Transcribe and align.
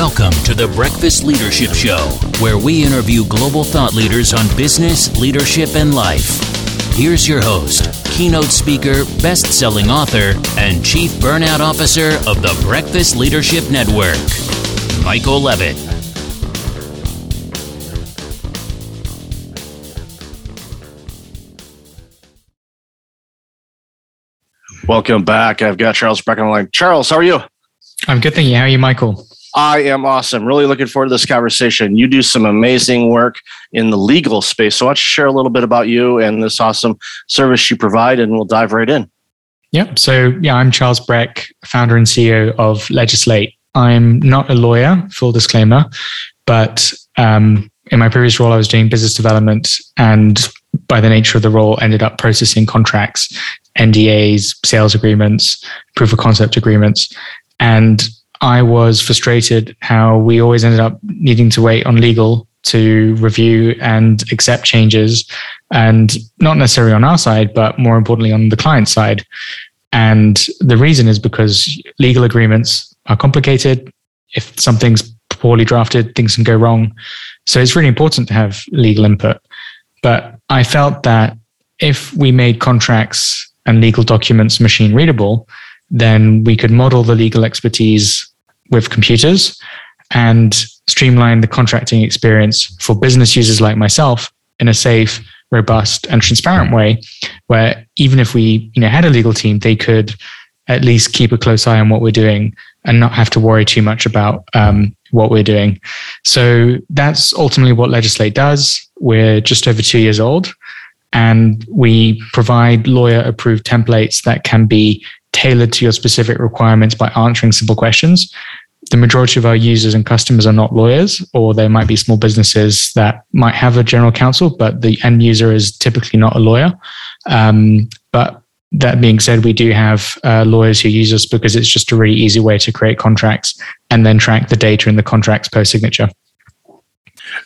Welcome 0.00 0.32
to 0.44 0.54
the 0.54 0.66
Breakfast 0.66 1.24
Leadership 1.24 1.74
Show, 1.74 1.98
where 2.42 2.56
we 2.56 2.82
interview 2.82 3.22
global 3.26 3.62
thought 3.62 3.92
leaders 3.92 4.32
on 4.32 4.46
business, 4.56 5.14
leadership, 5.20 5.74
and 5.74 5.94
life. 5.94 6.40
Here's 6.94 7.28
your 7.28 7.42
host, 7.42 7.84
keynote 8.06 8.46
speaker, 8.46 9.04
best 9.20 9.52
selling 9.52 9.90
author, 9.90 10.40
and 10.58 10.82
chief 10.82 11.10
burnout 11.20 11.60
officer 11.60 12.12
of 12.26 12.40
the 12.40 12.58
Breakfast 12.64 13.14
Leadership 13.14 13.70
Network, 13.70 14.16
Michael 15.04 15.38
Levitt. 15.38 15.76
Welcome 24.88 25.26
back. 25.26 25.60
I've 25.60 25.76
got 25.76 25.94
Charles 25.94 26.22
Brecque 26.22 26.38
on 26.38 26.46
the 26.46 26.50
line. 26.52 26.70
Charles, 26.72 27.10
how 27.10 27.16
are 27.16 27.22
you? 27.22 27.40
I'm 28.08 28.20
good, 28.20 28.32
thank 28.32 28.48
you. 28.48 28.56
How 28.56 28.62
are 28.62 28.68
you, 28.68 28.78
Michael? 28.78 29.26
I 29.54 29.80
am 29.80 30.04
awesome. 30.04 30.44
Really 30.44 30.66
looking 30.66 30.86
forward 30.86 31.06
to 31.06 31.14
this 31.14 31.26
conversation. 31.26 31.96
You 31.96 32.06
do 32.06 32.22
some 32.22 32.44
amazing 32.44 33.10
work 33.10 33.36
in 33.72 33.90
the 33.90 33.98
legal 33.98 34.42
space. 34.42 34.76
So, 34.76 34.86
why 34.86 34.90
don't 34.90 34.98
you 34.98 35.02
share 35.02 35.26
a 35.26 35.32
little 35.32 35.50
bit 35.50 35.64
about 35.64 35.88
you 35.88 36.18
and 36.18 36.42
this 36.42 36.60
awesome 36.60 36.98
service 37.26 37.70
you 37.70 37.76
provide, 37.76 38.20
and 38.20 38.32
we'll 38.32 38.44
dive 38.44 38.72
right 38.72 38.88
in. 38.88 39.10
Yeah. 39.72 39.92
So, 39.96 40.34
yeah, 40.40 40.54
I'm 40.54 40.70
Charles 40.70 41.00
Brecque, 41.00 41.48
founder 41.64 41.96
and 41.96 42.06
CEO 42.06 42.54
of 42.56 42.88
Legislate. 42.90 43.54
I'm 43.74 44.18
not 44.20 44.50
a 44.50 44.54
lawyer, 44.54 45.06
full 45.12 45.32
disclaimer, 45.32 45.84
but 46.44 46.92
um, 47.16 47.70
in 47.90 47.98
my 47.98 48.08
previous 48.08 48.40
role, 48.40 48.52
I 48.52 48.56
was 48.56 48.68
doing 48.68 48.88
business 48.88 49.14
development 49.14 49.68
and 49.96 50.50
by 50.86 51.00
the 51.00 51.08
nature 51.08 51.38
of 51.38 51.42
the 51.42 51.50
role, 51.50 51.78
ended 51.80 52.02
up 52.02 52.18
processing 52.18 52.66
contracts, 52.66 53.36
NDAs, 53.78 54.54
sales 54.64 54.94
agreements, 54.94 55.64
proof 55.96 56.12
of 56.12 56.18
concept 56.18 56.56
agreements. 56.56 57.14
And 57.58 58.08
I 58.40 58.62
was 58.62 59.00
frustrated 59.00 59.76
how 59.80 60.18
we 60.18 60.40
always 60.40 60.64
ended 60.64 60.80
up 60.80 60.98
needing 61.02 61.50
to 61.50 61.62
wait 61.62 61.86
on 61.86 62.00
legal 62.00 62.46
to 62.62 63.14
review 63.16 63.74
and 63.80 64.22
accept 64.32 64.64
changes, 64.64 65.24
and 65.70 66.16
not 66.40 66.56
necessarily 66.56 66.92
on 66.92 67.04
our 67.04 67.18
side, 67.18 67.54
but 67.54 67.78
more 67.78 67.96
importantly 67.96 68.32
on 68.32 68.50
the 68.50 68.56
client 68.56 68.88
side. 68.88 69.24
And 69.92 70.46
the 70.60 70.76
reason 70.76 71.08
is 71.08 71.18
because 71.18 71.82
legal 71.98 72.24
agreements 72.24 72.94
are 73.06 73.16
complicated. 73.16 73.92
If 74.34 74.58
something's 74.58 75.02
poorly 75.30 75.64
drafted, 75.64 76.14
things 76.14 76.34
can 76.34 76.44
go 76.44 76.54
wrong. 76.54 76.94
So 77.46 77.60
it's 77.60 77.74
really 77.74 77.88
important 77.88 78.28
to 78.28 78.34
have 78.34 78.62
legal 78.70 79.04
input. 79.04 79.38
But 80.02 80.38
I 80.50 80.62
felt 80.62 81.02
that 81.02 81.36
if 81.78 82.12
we 82.14 82.30
made 82.30 82.60
contracts 82.60 83.50
and 83.66 83.80
legal 83.80 84.04
documents 84.04 84.60
machine 84.60 84.94
readable, 84.94 85.48
then 85.90 86.44
we 86.44 86.56
could 86.56 86.70
model 86.70 87.02
the 87.02 87.14
legal 87.14 87.44
expertise 87.44 88.29
with 88.70 88.90
computers 88.90 89.60
and 90.12 90.54
streamline 90.88 91.40
the 91.40 91.46
contracting 91.46 92.02
experience 92.02 92.66
for 92.80 92.94
business 92.94 93.36
users 93.36 93.60
like 93.60 93.76
myself 93.76 94.32
in 94.58 94.68
a 94.68 94.74
safe, 94.74 95.20
robust, 95.50 96.06
and 96.08 96.20
transparent 96.20 96.74
way, 96.74 97.00
where 97.46 97.86
even 97.96 98.18
if 98.18 98.34
we 98.34 98.70
you 98.74 98.80
know, 98.80 98.88
had 98.88 99.04
a 99.04 99.10
legal 99.10 99.32
team, 99.32 99.58
they 99.58 99.76
could 99.76 100.14
at 100.68 100.84
least 100.84 101.12
keep 101.12 101.32
a 101.32 101.38
close 101.38 101.66
eye 101.66 101.80
on 101.80 101.88
what 101.88 102.00
we're 102.00 102.12
doing 102.12 102.54
and 102.84 103.00
not 103.00 103.12
have 103.12 103.30
to 103.30 103.40
worry 103.40 103.64
too 103.64 103.82
much 103.82 104.06
about 104.06 104.44
um, 104.54 104.94
what 105.10 105.30
we're 105.30 105.42
doing. 105.42 105.80
So 106.24 106.76
that's 106.90 107.32
ultimately 107.34 107.72
what 107.72 107.90
Legislate 107.90 108.34
does. 108.34 108.80
We're 108.98 109.40
just 109.40 109.66
over 109.66 109.82
two 109.82 109.98
years 109.98 110.20
old, 110.20 110.52
and 111.12 111.64
we 111.70 112.22
provide 112.32 112.86
lawyer 112.86 113.20
approved 113.20 113.66
templates 113.66 114.22
that 114.22 114.44
can 114.44 114.66
be 114.66 115.04
tailored 115.32 115.72
to 115.72 115.84
your 115.84 115.92
specific 115.92 116.38
requirements 116.38 116.94
by 116.94 117.08
answering 117.10 117.52
simple 117.52 117.76
questions 117.76 118.32
the 118.90 118.96
majority 118.96 119.38
of 119.38 119.46
our 119.46 119.56
users 119.56 119.94
and 119.94 120.04
customers 120.04 120.46
are 120.46 120.52
not 120.52 120.74
lawyers, 120.74 121.24
or 121.32 121.54
they 121.54 121.68
might 121.68 121.86
be 121.86 121.96
small 121.96 122.16
businesses 122.16 122.92
that 122.94 123.24
might 123.32 123.54
have 123.54 123.76
a 123.76 123.84
general 123.84 124.12
counsel, 124.12 124.50
but 124.50 124.82
the 124.82 124.98
end 125.04 125.22
user 125.22 125.52
is 125.52 125.76
typically 125.76 126.18
not 126.18 126.34
a 126.36 126.40
lawyer. 126.40 126.72
Um, 127.26 127.88
but 128.12 128.42
that 128.72 129.00
being 129.00 129.20
said, 129.20 129.44
we 129.44 129.52
do 129.52 129.70
have 129.72 130.18
uh, 130.24 130.44
lawyers 130.44 130.80
who 130.80 130.88
use 130.88 131.12
us 131.12 131.24
because 131.24 131.56
it's 131.56 131.68
just 131.68 131.92
a 131.92 131.96
really 131.96 132.14
easy 132.14 132.40
way 132.40 132.58
to 132.58 132.72
create 132.72 132.98
contracts 132.98 133.60
and 133.90 134.04
then 134.04 134.18
track 134.18 134.48
the 134.48 134.56
data 134.56 134.88
in 134.88 134.96
the 134.96 135.02
contracts 135.02 135.48
post 135.48 135.70
signature. 135.70 136.08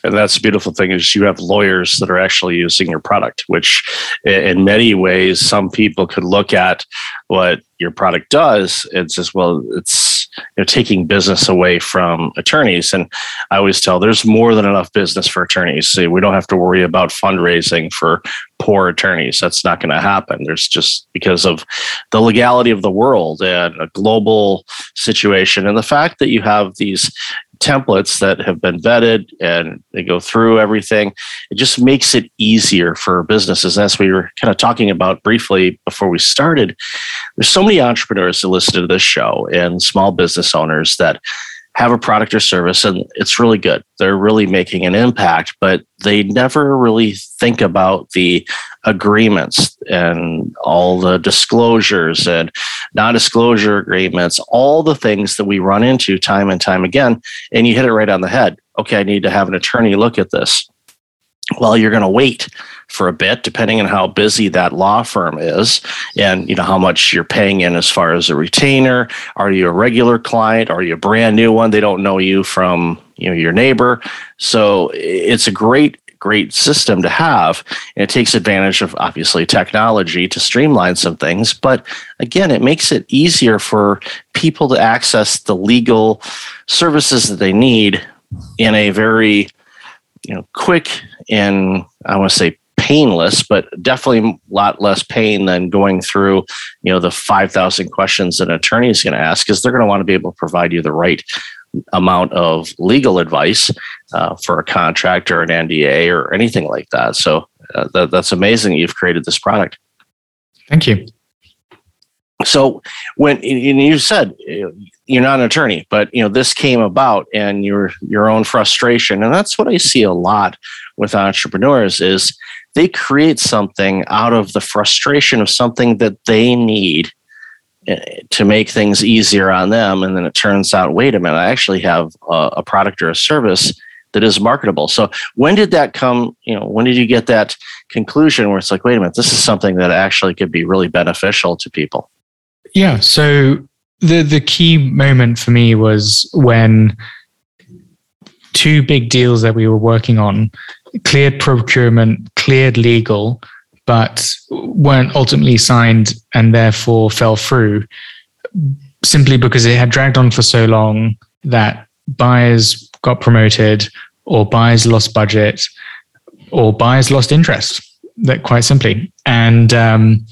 And 0.03 0.15
that's 0.15 0.35
the 0.35 0.41
beautiful 0.41 0.73
thing 0.73 0.91
is 0.91 1.15
you 1.15 1.25
have 1.25 1.39
lawyers 1.41 1.99
that 1.99 2.11
are 2.11 2.19
actually 2.19 2.57
using 2.57 2.89
your 2.89 3.01
product, 3.01 3.45
which 3.47 3.83
in 4.25 4.65
many 4.65 4.95
ways, 4.95 5.41
some 5.41 5.71
people 5.71 6.07
could 6.07 6.25
look 6.25 6.53
at 6.53 6.85
what 7.29 7.61
your 7.79 7.91
product 7.91 8.31
does 8.31 8.87
it's 8.93 9.17
says, 9.17 9.35
well, 9.35 9.63
it's 9.73 10.29
you 10.39 10.45
know, 10.59 10.65
taking 10.65 11.07
business 11.07 11.49
away 11.49 11.79
from 11.79 12.33
attorneys. 12.37 12.93
And 12.93 13.13
I 13.51 13.57
always 13.57 13.81
tell 13.81 13.99
there's 13.99 14.25
more 14.25 14.55
than 14.55 14.65
enough 14.65 14.93
business 14.93 15.27
for 15.27 15.43
attorneys. 15.43 15.89
See, 15.89 16.07
we 16.07 16.21
don't 16.21 16.35
have 16.35 16.47
to 16.49 16.57
worry 16.57 16.83
about 16.83 17.11
fundraising 17.11 17.93
for 17.93 18.23
poor 18.59 18.89
attorneys. 18.89 19.41
That's 19.41 19.65
not 19.65 19.81
going 19.81 19.91
to 19.91 20.01
happen. 20.01 20.45
There's 20.45 20.69
just 20.69 21.09
because 21.13 21.45
of 21.45 21.65
the 22.13 22.21
legality 22.21 22.71
of 22.71 22.83
the 22.83 22.91
world 22.91 23.43
and 23.43 23.79
a 23.81 23.89
global 23.89 24.65
situation 24.95 25.67
and 25.67 25.77
the 25.77 25.83
fact 25.83 26.19
that 26.21 26.29
you 26.29 26.43
have 26.43 26.77
these 26.77 27.13
templates 27.65 28.21
that 28.21 28.41
have 28.41 28.61
been 28.61 28.79
vetted 28.79 29.29
and 29.41 29.83
they 29.93 30.03
go 30.03 30.21
through 30.21 30.61
everything. 30.61 31.13
It 31.51 31.57
just 31.57 31.81
makes 31.81 32.15
it 32.15 32.31
easier 32.39 32.95
for 32.95 33.23
businesses. 33.23 33.79
As 33.79 33.99
we 33.99 34.13
were 34.13 34.31
kind 34.41 34.51
of 34.51 34.57
talking 34.57 34.91
about 34.91 35.23
briefly 35.23 35.81
before 35.85 36.09
we 36.09 36.19
started, 36.19 36.77
there's 37.37 37.49
so 37.49 37.63
many 37.63 37.81
entrepreneurs 37.81 38.41
that 38.41 38.49
listen 38.49 38.81
to 38.81 38.87
this 38.87 39.03
show 39.03 39.49
and 39.53 39.83
small 39.83 40.13
business 40.13 40.55
owners 40.55 40.97
that 40.99 41.21
have 41.77 41.91
a 41.91 41.99
product 41.99 42.33
or 42.33 42.41
service 42.41 42.85
and 42.85 43.05
it's 43.17 43.39
really 43.39 43.59
good. 43.59 43.83
They're 43.99 44.17
really 44.17 44.47
making 44.47 44.87
an 44.87 44.95
impact, 44.95 45.57
but 45.61 45.83
they 46.03 46.23
never 46.23 46.77
really 46.77 47.15
think 47.41 47.61
about 47.61 48.11
the 48.11 48.47
agreements 48.85 49.77
and 49.91 50.55
all 50.63 51.01
the 51.01 51.19
disclosures 51.19 52.29
and 52.29 52.51
non 52.95 53.15
disclosure 53.15 53.79
agreements, 53.79 54.39
all 54.49 54.83
the 54.83 54.95
things 54.95 55.37
that 55.37 55.47
we 55.47 55.59
run 55.59 55.83
into 55.83 56.19
time 56.19 56.49
and 56.49 56.61
time 56.61 56.85
again. 56.85 57.21
And 57.53 57.67
you 57.67 57.75
hit 57.75 57.85
it 57.85 57.93
right 57.93 58.09
on 58.09 58.21
the 58.21 58.29
head. 58.29 58.59
Okay, 58.79 58.99
I 59.01 59.03
need 59.03 59.23
to 59.25 59.31
have 59.31 59.49
an 59.49 59.55
attorney 59.55 59.97
look 59.97 60.19
at 60.19 60.31
this. 60.31 60.69
Well, 61.59 61.77
you're 61.77 61.91
going 61.91 62.03
to 62.03 62.09
wait 62.09 62.49
for 62.89 63.07
a 63.07 63.13
bit, 63.13 63.43
depending 63.43 63.81
on 63.81 63.87
how 63.87 64.07
busy 64.07 64.49
that 64.49 64.73
law 64.73 65.03
firm 65.03 65.39
is, 65.39 65.83
and 66.17 66.49
you 66.49 66.55
know 66.55 66.63
how 66.63 66.79
much 66.79 67.13
you're 67.13 67.23
paying 67.23 67.61
in 67.61 67.77
as 67.77 67.91
far 67.91 68.15
as 68.15 68.31
a 68.31 68.37
retainer. 68.37 69.09
Are 69.37 69.51
you 69.51 69.69
a 69.69 69.73
regular 69.73 70.19
client? 70.19 70.71
Are 70.71 70.83
you 70.83 70.95
a 70.95 70.99
brand 70.99 71.37
new 71.37 71.53
one? 71.53 71.71
They 71.71 71.81
don't 71.81 72.03
know 72.03 72.19
you 72.19 72.45
from 72.45 72.99
you 73.17 73.29
know 73.29 73.37
your 73.37 73.53
neighbor, 73.53 74.01
so 74.39 74.91
it's 74.95 75.47
a 75.47 75.53
great 75.53 75.99
great 76.19 76.55
system 76.55 77.03
to 77.03 77.09
have. 77.11 77.63
And 77.97 78.03
it 78.03 78.09
takes 78.09 78.35
advantage 78.35 78.81
of 78.81 78.95
obviously 78.99 79.45
technology 79.45 80.27
to 80.29 80.41
streamline 80.41 80.97
some 80.97 81.19
things. 81.19 81.53
But 81.53 81.85
again, 82.19 82.51
it 82.51 82.63
makes 82.63 82.91
it 82.91 83.05
easier 83.09 83.59
for 83.59 84.01
people 84.33 84.67
to 84.71 84.81
access 84.81 85.41
the 85.41 85.55
legal 85.55 86.23
services 86.67 87.29
that 87.29 87.37
they 87.37 87.53
need 87.53 88.03
in 88.57 88.75
a 88.75 88.89
very 88.89 89.49
you 90.27 90.35
know 90.35 90.49
quick 90.55 91.03
and 91.29 91.85
I 92.07 92.17
want 92.17 92.31
to 92.31 92.37
say 92.37 92.59
painless, 92.77 93.43
but 93.43 93.67
definitely 93.83 94.31
a 94.31 94.55
lot 94.55 94.81
less 94.81 95.03
pain 95.03 95.47
than 95.47 95.71
going 95.71 96.03
through, 96.03 96.45
you 96.83 96.93
know, 96.93 97.01
the 97.01 97.11
5,000 97.11 97.91
questions 97.91 98.41
an 98.41 98.51
attorney 98.51 98.91
is 98.91 99.03
going 99.03 99.15
to 99.15 99.19
ask 99.19 99.47
because 99.47 99.63
they're 99.63 99.73
going 99.73 99.81
to 99.81 99.87
want 99.87 100.01
to 100.01 100.05
be 100.05 100.13
able 100.13 100.33
to 100.33 100.37
provide 100.37 100.73
you 100.73 100.83
the 100.83 100.93
right 100.93 101.23
amount 101.93 102.33
of 102.33 102.73
legal 102.79 103.19
advice 103.19 103.71
uh, 104.13 104.37
for 104.45 104.59
a 104.59 104.65
contract 104.65 105.31
or 105.31 105.43
an 105.43 105.49
NDA 105.49 106.09
or 106.13 106.33
anything 106.33 106.69
like 106.69 106.89
that. 106.91 107.17
So 107.17 107.49
uh, 107.75 107.89
that, 107.95 108.11
that's 108.11 108.33
amazing 108.33 108.75
you've 108.75 108.95
created 108.95 109.25
this 109.25 109.39
product. 109.39 109.79
Thank 110.69 110.87
you. 110.87 111.07
So 112.45 112.83
when 113.17 113.43
you 113.43 113.99
said 113.99 114.35
you're 115.07 115.23
not 115.23 115.41
an 115.41 115.47
attorney, 115.47 115.87
but 115.91 116.13
you 116.15 116.23
know 116.23 116.29
this 116.29 116.55
came 116.55 116.81
about 116.81 117.27
and 117.35 117.65
your 117.65 117.91
your 118.01 118.29
own 118.29 118.45
frustration, 118.45 119.23
and 119.23 119.35
that's 119.35 119.59
what 119.59 119.69
I 119.69 119.77
see 119.77 120.03
a 120.03 120.13
lot 120.13 120.57
with 120.97 121.15
entrepreneurs 121.15 122.01
is 122.01 122.37
they 122.75 122.89
create 122.89 123.39
something 123.39 124.05
out 124.09 124.33
of 124.33 124.53
the 124.53 124.61
frustration 124.61 125.41
of 125.41 125.49
something 125.49 125.99
that 125.99 126.17
they 126.27 126.55
need 126.55 127.11
eh, 127.87 128.21
to 128.31 128.45
make 128.45 128.69
things 128.69 129.05
easier 129.05 129.51
on 129.51 129.71
them. 129.71 130.03
And 130.03 130.17
then 130.17 130.27
it 130.27 130.35
turns 130.35 130.75
out 130.75 130.95
wait 130.95 131.15
a 131.15 131.21
minute 131.21 131.37
i 131.37 131.51
actually 131.51 131.81
have 131.81 132.15
a, 132.29 132.51
a, 132.57 132.63
product 132.63 133.01
or 133.03 133.11
a 133.11 133.17
service 133.17 133.79
that 134.13 134.23
is 134.23 134.39
marketable. 134.39 134.87
So 134.87 135.11
when 135.35 135.57
did 135.57 135.71
that 135.73 135.93
come 135.93 136.37
you 136.45 136.59
know 136.59 136.67
when 136.67 136.85
did 136.85 136.97
you 136.97 137.07
get 137.07 137.27
that 137.27 137.57
conclusion 137.89 138.49
where 138.49 138.59
it's 138.59 138.71
like 138.71 138.85
wait 138.85 138.97
a 138.97 139.01
minute 139.01 139.15
this 139.15 139.33
is 139.33 139.43
something 139.43 139.77
that 139.77 139.91
actually 139.91 140.35
could 140.35 140.53
be 140.53 140.65
really 140.65 140.89
beneficial 140.89 141.57
to 141.57 141.71
people? 141.71 142.11
Yeah 142.75 142.99
so 143.01 143.67
the 144.05 144.23
the 144.23 144.41
key 144.41 144.79
moment 144.79 145.39
for 145.39 145.51
me 145.51 145.75
was 145.75 146.29
when 146.35 146.97
two 148.53 148.83
big 148.83 149.09
deals 149.09 149.43
that 149.43 149.55
we 149.55 149.67
were 149.67 149.77
working 149.77 150.19
on 150.19 150.51
cleared 151.05 151.41
procurement, 151.41 152.33
cleared 152.37 152.77
legal, 152.77 153.43
but 153.87 154.31
weren't 154.51 155.15
ultimately 155.17 155.59
signed 155.59 156.15
and 156.35 156.55
therefore 156.55 157.11
fell 157.11 157.37
through 157.37 157.85
simply 159.05 159.37
because 159.37 159.65
it 159.65 159.77
had 159.77 159.91
dragged 159.91 160.17
on 160.17 160.31
for 160.31 160.43
so 160.43 160.65
long 160.67 161.17
that 161.43 161.87
buyers 162.09 162.89
got 163.03 163.21
promoted 163.21 163.89
or 164.25 164.47
buyers 164.47 164.87
lost 164.87 165.13
budget 165.13 165.63
or 166.51 166.73
buyers 166.73 167.11
lost 167.11 167.33
interest 167.33 167.83
that 168.19 168.43
quite 168.45 168.61
simply. 168.61 169.13
And 169.27 169.73
um, 169.75 170.27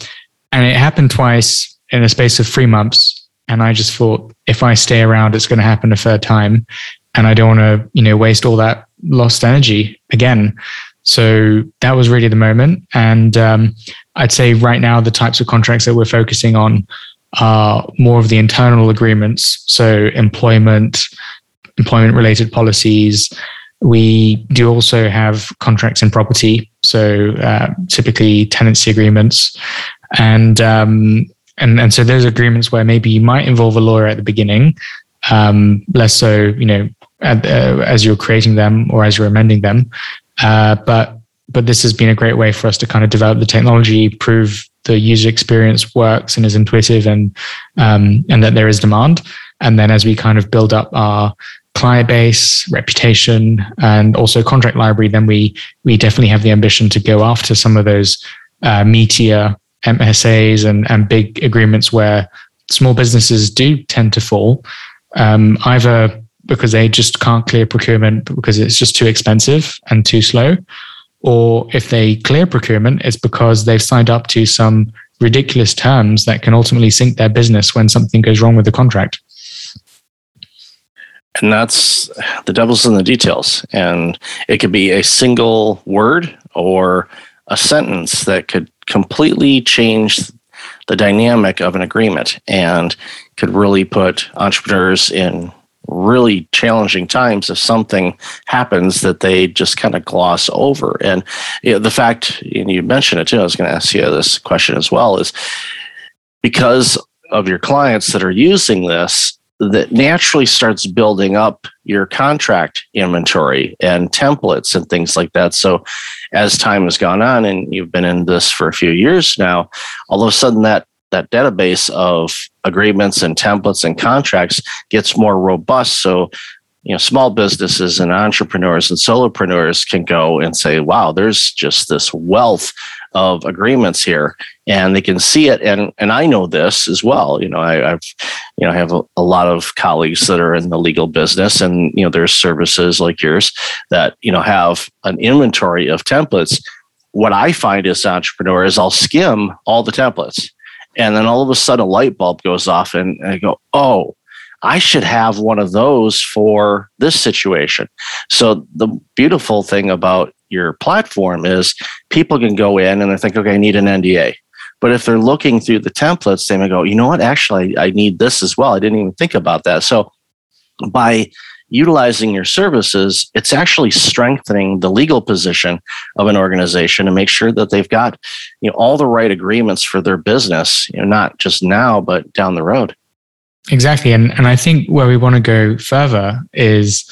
and 0.52 0.66
it 0.66 0.76
happened 0.76 1.10
twice 1.10 1.76
in 1.90 2.02
a 2.02 2.08
space 2.08 2.38
of 2.38 2.46
three 2.46 2.66
months 2.66 3.21
and 3.52 3.62
i 3.62 3.72
just 3.72 3.94
thought 3.96 4.32
if 4.46 4.62
i 4.62 4.74
stay 4.74 5.02
around 5.02 5.34
it's 5.34 5.46
going 5.46 5.58
to 5.58 5.64
happen 5.64 5.92
a 5.92 5.96
third 5.96 6.22
time. 6.22 6.66
And 7.14 7.26
i 7.26 7.34
don't 7.34 7.56
want 7.56 7.60
to 7.60 7.90
you 7.92 8.02
know 8.02 8.16
waste 8.16 8.46
all 8.46 8.56
that 8.56 8.86
lost 9.04 9.44
energy 9.44 10.00
again. 10.12 10.56
So 11.04 11.64
that 11.80 11.92
was 11.92 12.08
really 12.08 12.28
the 12.28 12.36
moment. 12.36 12.84
And 12.94 13.36
um, 13.36 13.74
i'd 14.16 14.32
say 14.32 14.54
right 14.54 14.80
now 14.80 15.00
the 15.00 15.10
types 15.10 15.40
of 15.40 15.46
contracts 15.46 15.84
that 15.84 15.94
we're 15.94 16.04
focusing 16.04 16.56
on 16.56 16.86
are 17.40 17.86
more 17.98 18.18
of 18.18 18.28
the 18.28 18.38
internal 18.38 18.90
agreements. 18.90 19.62
So 19.66 20.10
employment 20.14 21.04
employment 21.78 22.14
related 22.14 22.52
policies. 22.52 23.32
We 23.80 24.36
do 24.52 24.68
also 24.68 25.08
have 25.08 25.50
contracts 25.58 26.02
in 26.02 26.10
property, 26.10 26.70
so 26.84 27.32
uh, 27.32 27.74
typically 27.88 28.46
tenancy 28.46 28.90
agreements, 28.90 29.56
and 30.18 30.60
um, 30.60 31.26
and 31.58 31.80
and 31.80 31.92
so 31.92 32.04
those 32.04 32.24
agreements 32.24 32.72
where 32.72 32.84
maybe 32.84 33.10
you 33.10 33.20
might 33.20 33.46
involve 33.46 33.76
a 33.76 33.80
lawyer 33.80 34.06
at 34.06 34.16
the 34.16 34.22
beginning, 34.22 34.76
um, 35.30 35.84
less 35.94 36.14
so 36.14 36.44
you 36.56 36.66
know 36.66 36.88
at, 37.20 37.44
uh, 37.46 37.82
as 37.86 38.04
you're 38.04 38.16
creating 38.16 38.54
them 38.54 38.90
or 38.92 39.04
as 39.04 39.16
you're 39.16 39.26
amending 39.26 39.60
them, 39.60 39.90
uh, 40.42 40.74
but 40.74 41.18
but 41.48 41.66
this 41.66 41.82
has 41.82 41.92
been 41.92 42.08
a 42.08 42.14
great 42.14 42.36
way 42.36 42.52
for 42.52 42.66
us 42.66 42.78
to 42.78 42.86
kind 42.86 43.04
of 43.04 43.10
develop 43.10 43.38
the 43.38 43.46
technology, 43.46 44.08
prove 44.08 44.68
the 44.84 44.98
user 44.98 45.28
experience 45.28 45.94
works 45.94 46.36
and 46.36 46.46
is 46.46 46.54
intuitive, 46.54 47.06
and 47.06 47.36
um, 47.76 48.24
and 48.28 48.42
that 48.42 48.54
there 48.54 48.68
is 48.68 48.80
demand, 48.80 49.22
and 49.60 49.78
then 49.78 49.90
as 49.90 50.04
we 50.04 50.16
kind 50.16 50.38
of 50.38 50.50
build 50.50 50.72
up 50.72 50.88
our 50.92 51.34
client 51.74 52.06
base, 52.06 52.70
reputation, 52.70 53.64
and 53.78 54.16
also 54.16 54.42
contract 54.42 54.76
library, 54.76 55.08
then 55.08 55.26
we 55.26 55.54
we 55.84 55.96
definitely 55.96 56.28
have 56.28 56.42
the 56.42 56.50
ambition 56.50 56.88
to 56.88 57.00
go 57.00 57.22
after 57.22 57.54
some 57.54 57.76
of 57.76 57.84
those 57.84 58.24
uh, 58.62 58.84
meteor 58.84 59.56
MSAs 59.84 60.64
and 60.68 60.90
and 60.90 61.08
big 61.08 61.42
agreements 61.42 61.92
where 61.92 62.28
small 62.70 62.94
businesses 62.94 63.50
do 63.50 63.82
tend 63.84 64.12
to 64.14 64.20
fall, 64.20 64.64
um, 65.16 65.58
either 65.64 66.22
because 66.46 66.72
they 66.72 66.88
just 66.88 67.20
can't 67.20 67.46
clear 67.46 67.66
procurement 67.66 68.24
because 68.34 68.58
it's 68.58 68.76
just 68.76 68.96
too 68.96 69.06
expensive 69.06 69.78
and 69.90 70.04
too 70.04 70.22
slow, 70.22 70.56
or 71.20 71.66
if 71.72 71.90
they 71.90 72.16
clear 72.16 72.46
procurement, 72.46 73.02
it's 73.04 73.16
because 73.16 73.64
they've 73.64 73.82
signed 73.82 74.10
up 74.10 74.26
to 74.28 74.44
some 74.44 74.92
ridiculous 75.20 75.72
terms 75.72 76.24
that 76.24 76.42
can 76.42 76.52
ultimately 76.52 76.90
sink 76.90 77.16
their 77.16 77.28
business 77.28 77.74
when 77.74 77.88
something 77.88 78.20
goes 78.20 78.40
wrong 78.40 78.56
with 78.56 78.64
the 78.64 78.72
contract. 78.72 79.20
And 81.40 81.52
that's 81.52 82.10
the 82.44 82.52
devil's 82.52 82.84
in 82.84 82.94
the 82.94 83.02
details. 83.02 83.64
And 83.72 84.18
it 84.48 84.58
could 84.58 84.72
be 84.72 84.90
a 84.90 85.02
single 85.02 85.80
word 85.86 86.36
or 86.54 87.08
a 87.52 87.56
sentence 87.56 88.24
that 88.24 88.48
could 88.48 88.70
completely 88.86 89.60
change 89.60 90.32
the 90.88 90.96
dynamic 90.96 91.60
of 91.60 91.76
an 91.76 91.82
agreement 91.82 92.38
and 92.48 92.96
could 93.36 93.50
really 93.50 93.84
put 93.84 94.30
entrepreneurs 94.36 95.10
in 95.10 95.52
really 95.86 96.48
challenging 96.52 97.06
times 97.06 97.50
if 97.50 97.58
something 97.58 98.16
happens 98.46 99.02
that 99.02 99.20
they 99.20 99.46
just 99.46 99.76
kind 99.76 99.94
of 99.94 100.02
gloss 100.04 100.48
over. 100.54 100.96
And 101.02 101.22
you 101.62 101.72
know, 101.72 101.78
the 101.78 101.90
fact 101.90 102.40
and 102.54 102.70
you 102.70 102.82
mentioned 102.82 103.20
it 103.20 103.28
too 103.28 103.40
i 103.40 103.42
was 103.42 103.56
going 103.56 103.68
to 103.68 103.76
ask 103.76 103.92
you 103.92 104.00
this 104.00 104.38
question 104.38 104.76
as 104.76 104.90
well 104.90 105.18
is 105.18 105.32
because 106.40 106.96
of 107.30 107.48
your 107.48 107.58
clients 107.58 108.12
that 108.12 108.24
are 108.24 108.30
using 108.30 108.86
this 108.86 109.38
that 109.70 109.92
naturally 109.92 110.46
starts 110.46 110.86
building 110.86 111.36
up 111.36 111.66
your 111.84 112.06
contract 112.06 112.84
inventory 112.94 113.76
and 113.80 114.10
templates 114.10 114.74
and 114.74 114.88
things 114.88 115.16
like 115.16 115.32
that. 115.32 115.54
So, 115.54 115.84
as 116.32 116.58
time 116.58 116.84
has 116.84 116.98
gone 116.98 117.22
on, 117.22 117.44
and 117.44 117.72
you've 117.72 117.92
been 117.92 118.04
in 118.04 118.26
this 118.26 118.50
for 118.50 118.66
a 118.66 118.72
few 118.72 118.90
years 118.90 119.38
now, 119.38 119.70
all 120.08 120.22
of 120.22 120.28
a 120.28 120.32
sudden 120.32 120.62
that 120.62 120.86
that 121.12 121.30
database 121.30 121.90
of 121.90 122.34
agreements 122.64 123.22
and 123.22 123.36
templates 123.36 123.84
and 123.84 123.98
contracts 123.98 124.62
gets 124.88 125.16
more 125.16 125.38
robust. 125.38 126.00
So, 126.00 126.30
you 126.84 126.92
know, 126.92 126.98
small 126.98 127.30
businesses 127.30 128.00
and 128.00 128.10
entrepreneurs 128.10 128.90
and 128.90 128.98
solopreneurs 128.98 129.88
can 129.88 130.04
go 130.04 130.40
and 130.40 130.56
say, 130.56 130.80
"Wow, 130.80 131.12
there's 131.12 131.52
just 131.52 131.88
this 131.88 132.12
wealth 132.12 132.72
of 133.14 133.44
agreements 133.44 134.02
here 134.02 134.36
and 134.66 134.94
they 134.96 135.00
can 135.00 135.18
see 135.18 135.48
it 135.48 135.60
and 135.62 135.92
and 135.98 136.12
i 136.12 136.26
know 136.26 136.46
this 136.46 136.88
as 136.88 137.04
well 137.04 137.42
you 137.42 137.48
know 137.48 137.60
I, 137.60 137.74
have 137.74 138.00
you 138.56 138.66
know 138.66 138.72
i 138.72 138.76
have 138.76 138.92
a, 138.92 139.02
a, 139.16 139.22
lot 139.22 139.48
of 139.48 139.74
colleagues 139.74 140.26
that 140.26 140.40
are 140.40 140.54
in 140.54 140.70
the 140.70 140.78
legal 140.78 141.06
business 141.06 141.60
and 141.60 141.92
you 141.94 142.04
know 142.04 142.10
there's 142.10 142.32
services 142.32 143.00
like 143.00 143.22
yours 143.22 143.52
that 143.90 144.16
you 144.22 144.32
know 144.32 144.42
have 144.42 144.88
an 145.04 145.18
inventory 145.18 145.88
of 145.88 146.04
templates 146.04 146.62
what 147.10 147.32
i 147.32 147.52
find 147.52 147.86
as 147.86 148.04
an 148.04 148.12
entrepreneur 148.12 148.64
is 148.64 148.78
i'll 148.78 148.90
skim 148.90 149.52
all 149.66 149.82
the 149.82 149.92
templates 149.92 150.50
and 150.96 151.16
then 151.16 151.26
all 151.26 151.42
of 151.42 151.50
a 151.50 151.54
sudden 151.54 151.84
a 151.84 151.88
light 151.88 152.16
bulb 152.16 152.42
goes 152.42 152.66
off 152.66 152.94
and, 152.94 153.18
and 153.20 153.28
i 153.28 153.38
go 153.38 153.60
oh 153.72 154.14
I 154.62 154.78
should 154.78 155.02
have 155.02 155.40
one 155.40 155.58
of 155.58 155.72
those 155.72 156.22
for 156.22 156.88
this 156.98 157.20
situation. 157.20 157.88
So 158.30 158.66
the 158.74 158.88
beautiful 159.16 159.62
thing 159.64 159.90
about 159.90 160.32
your 160.52 160.74
platform 160.74 161.44
is 161.44 161.74
people 162.10 162.38
can 162.38 162.54
go 162.54 162.78
in 162.78 163.02
and 163.02 163.10
they 163.10 163.16
think, 163.16 163.36
okay, 163.36 163.54
I 163.54 163.56
need 163.56 163.76
an 163.76 163.86
NDA. 163.86 164.34
But 164.80 164.92
if 164.92 165.04
they're 165.04 165.18
looking 165.18 165.60
through 165.60 165.80
the 165.80 165.90
templates, 165.90 166.46
they 166.46 166.56
may 166.56 166.68
go, 166.68 166.82
you 166.82 166.94
know 166.94 167.08
what, 167.08 167.20
actually, 167.20 167.78
I, 167.78 167.90
need 167.90 168.18
this 168.18 168.42
as 168.42 168.56
well. 168.56 168.74
I 168.74 168.80
didn't 168.80 168.98
even 168.98 169.12
think 169.12 169.34
about 169.34 169.64
that. 169.64 169.84
So 169.84 170.12
by 170.90 171.30
utilizing 171.68 172.30
your 172.34 172.44
services, 172.44 173.30
it's 173.34 173.52
actually 173.52 173.90
strengthening 173.90 174.80
the 174.80 174.90
legal 174.90 175.22
position 175.22 175.80
of 176.18 176.26
an 176.26 176.36
organization 176.36 177.06
to 177.06 177.12
make 177.12 177.30
sure 177.30 177.50
that 177.52 177.70
they've 177.70 177.88
got 177.88 178.18
you 178.60 178.70
know 178.70 178.76
all 178.76 178.98
the 178.98 179.06
right 179.06 179.30
agreements 179.30 179.82
for 179.82 180.02
their 180.02 180.18
business, 180.18 180.88
you 180.90 181.00
know, 181.00 181.06
not 181.06 181.38
just 181.38 181.62
now, 181.62 182.00
but 182.00 182.30
down 182.34 182.54
the 182.54 182.62
road. 182.62 182.94
Exactly. 183.70 184.12
And 184.12 184.32
and 184.32 184.46
I 184.46 184.56
think 184.56 184.88
where 184.88 185.06
we 185.06 185.16
want 185.16 185.34
to 185.36 185.40
go 185.40 185.78
further 185.78 186.42
is 186.52 187.10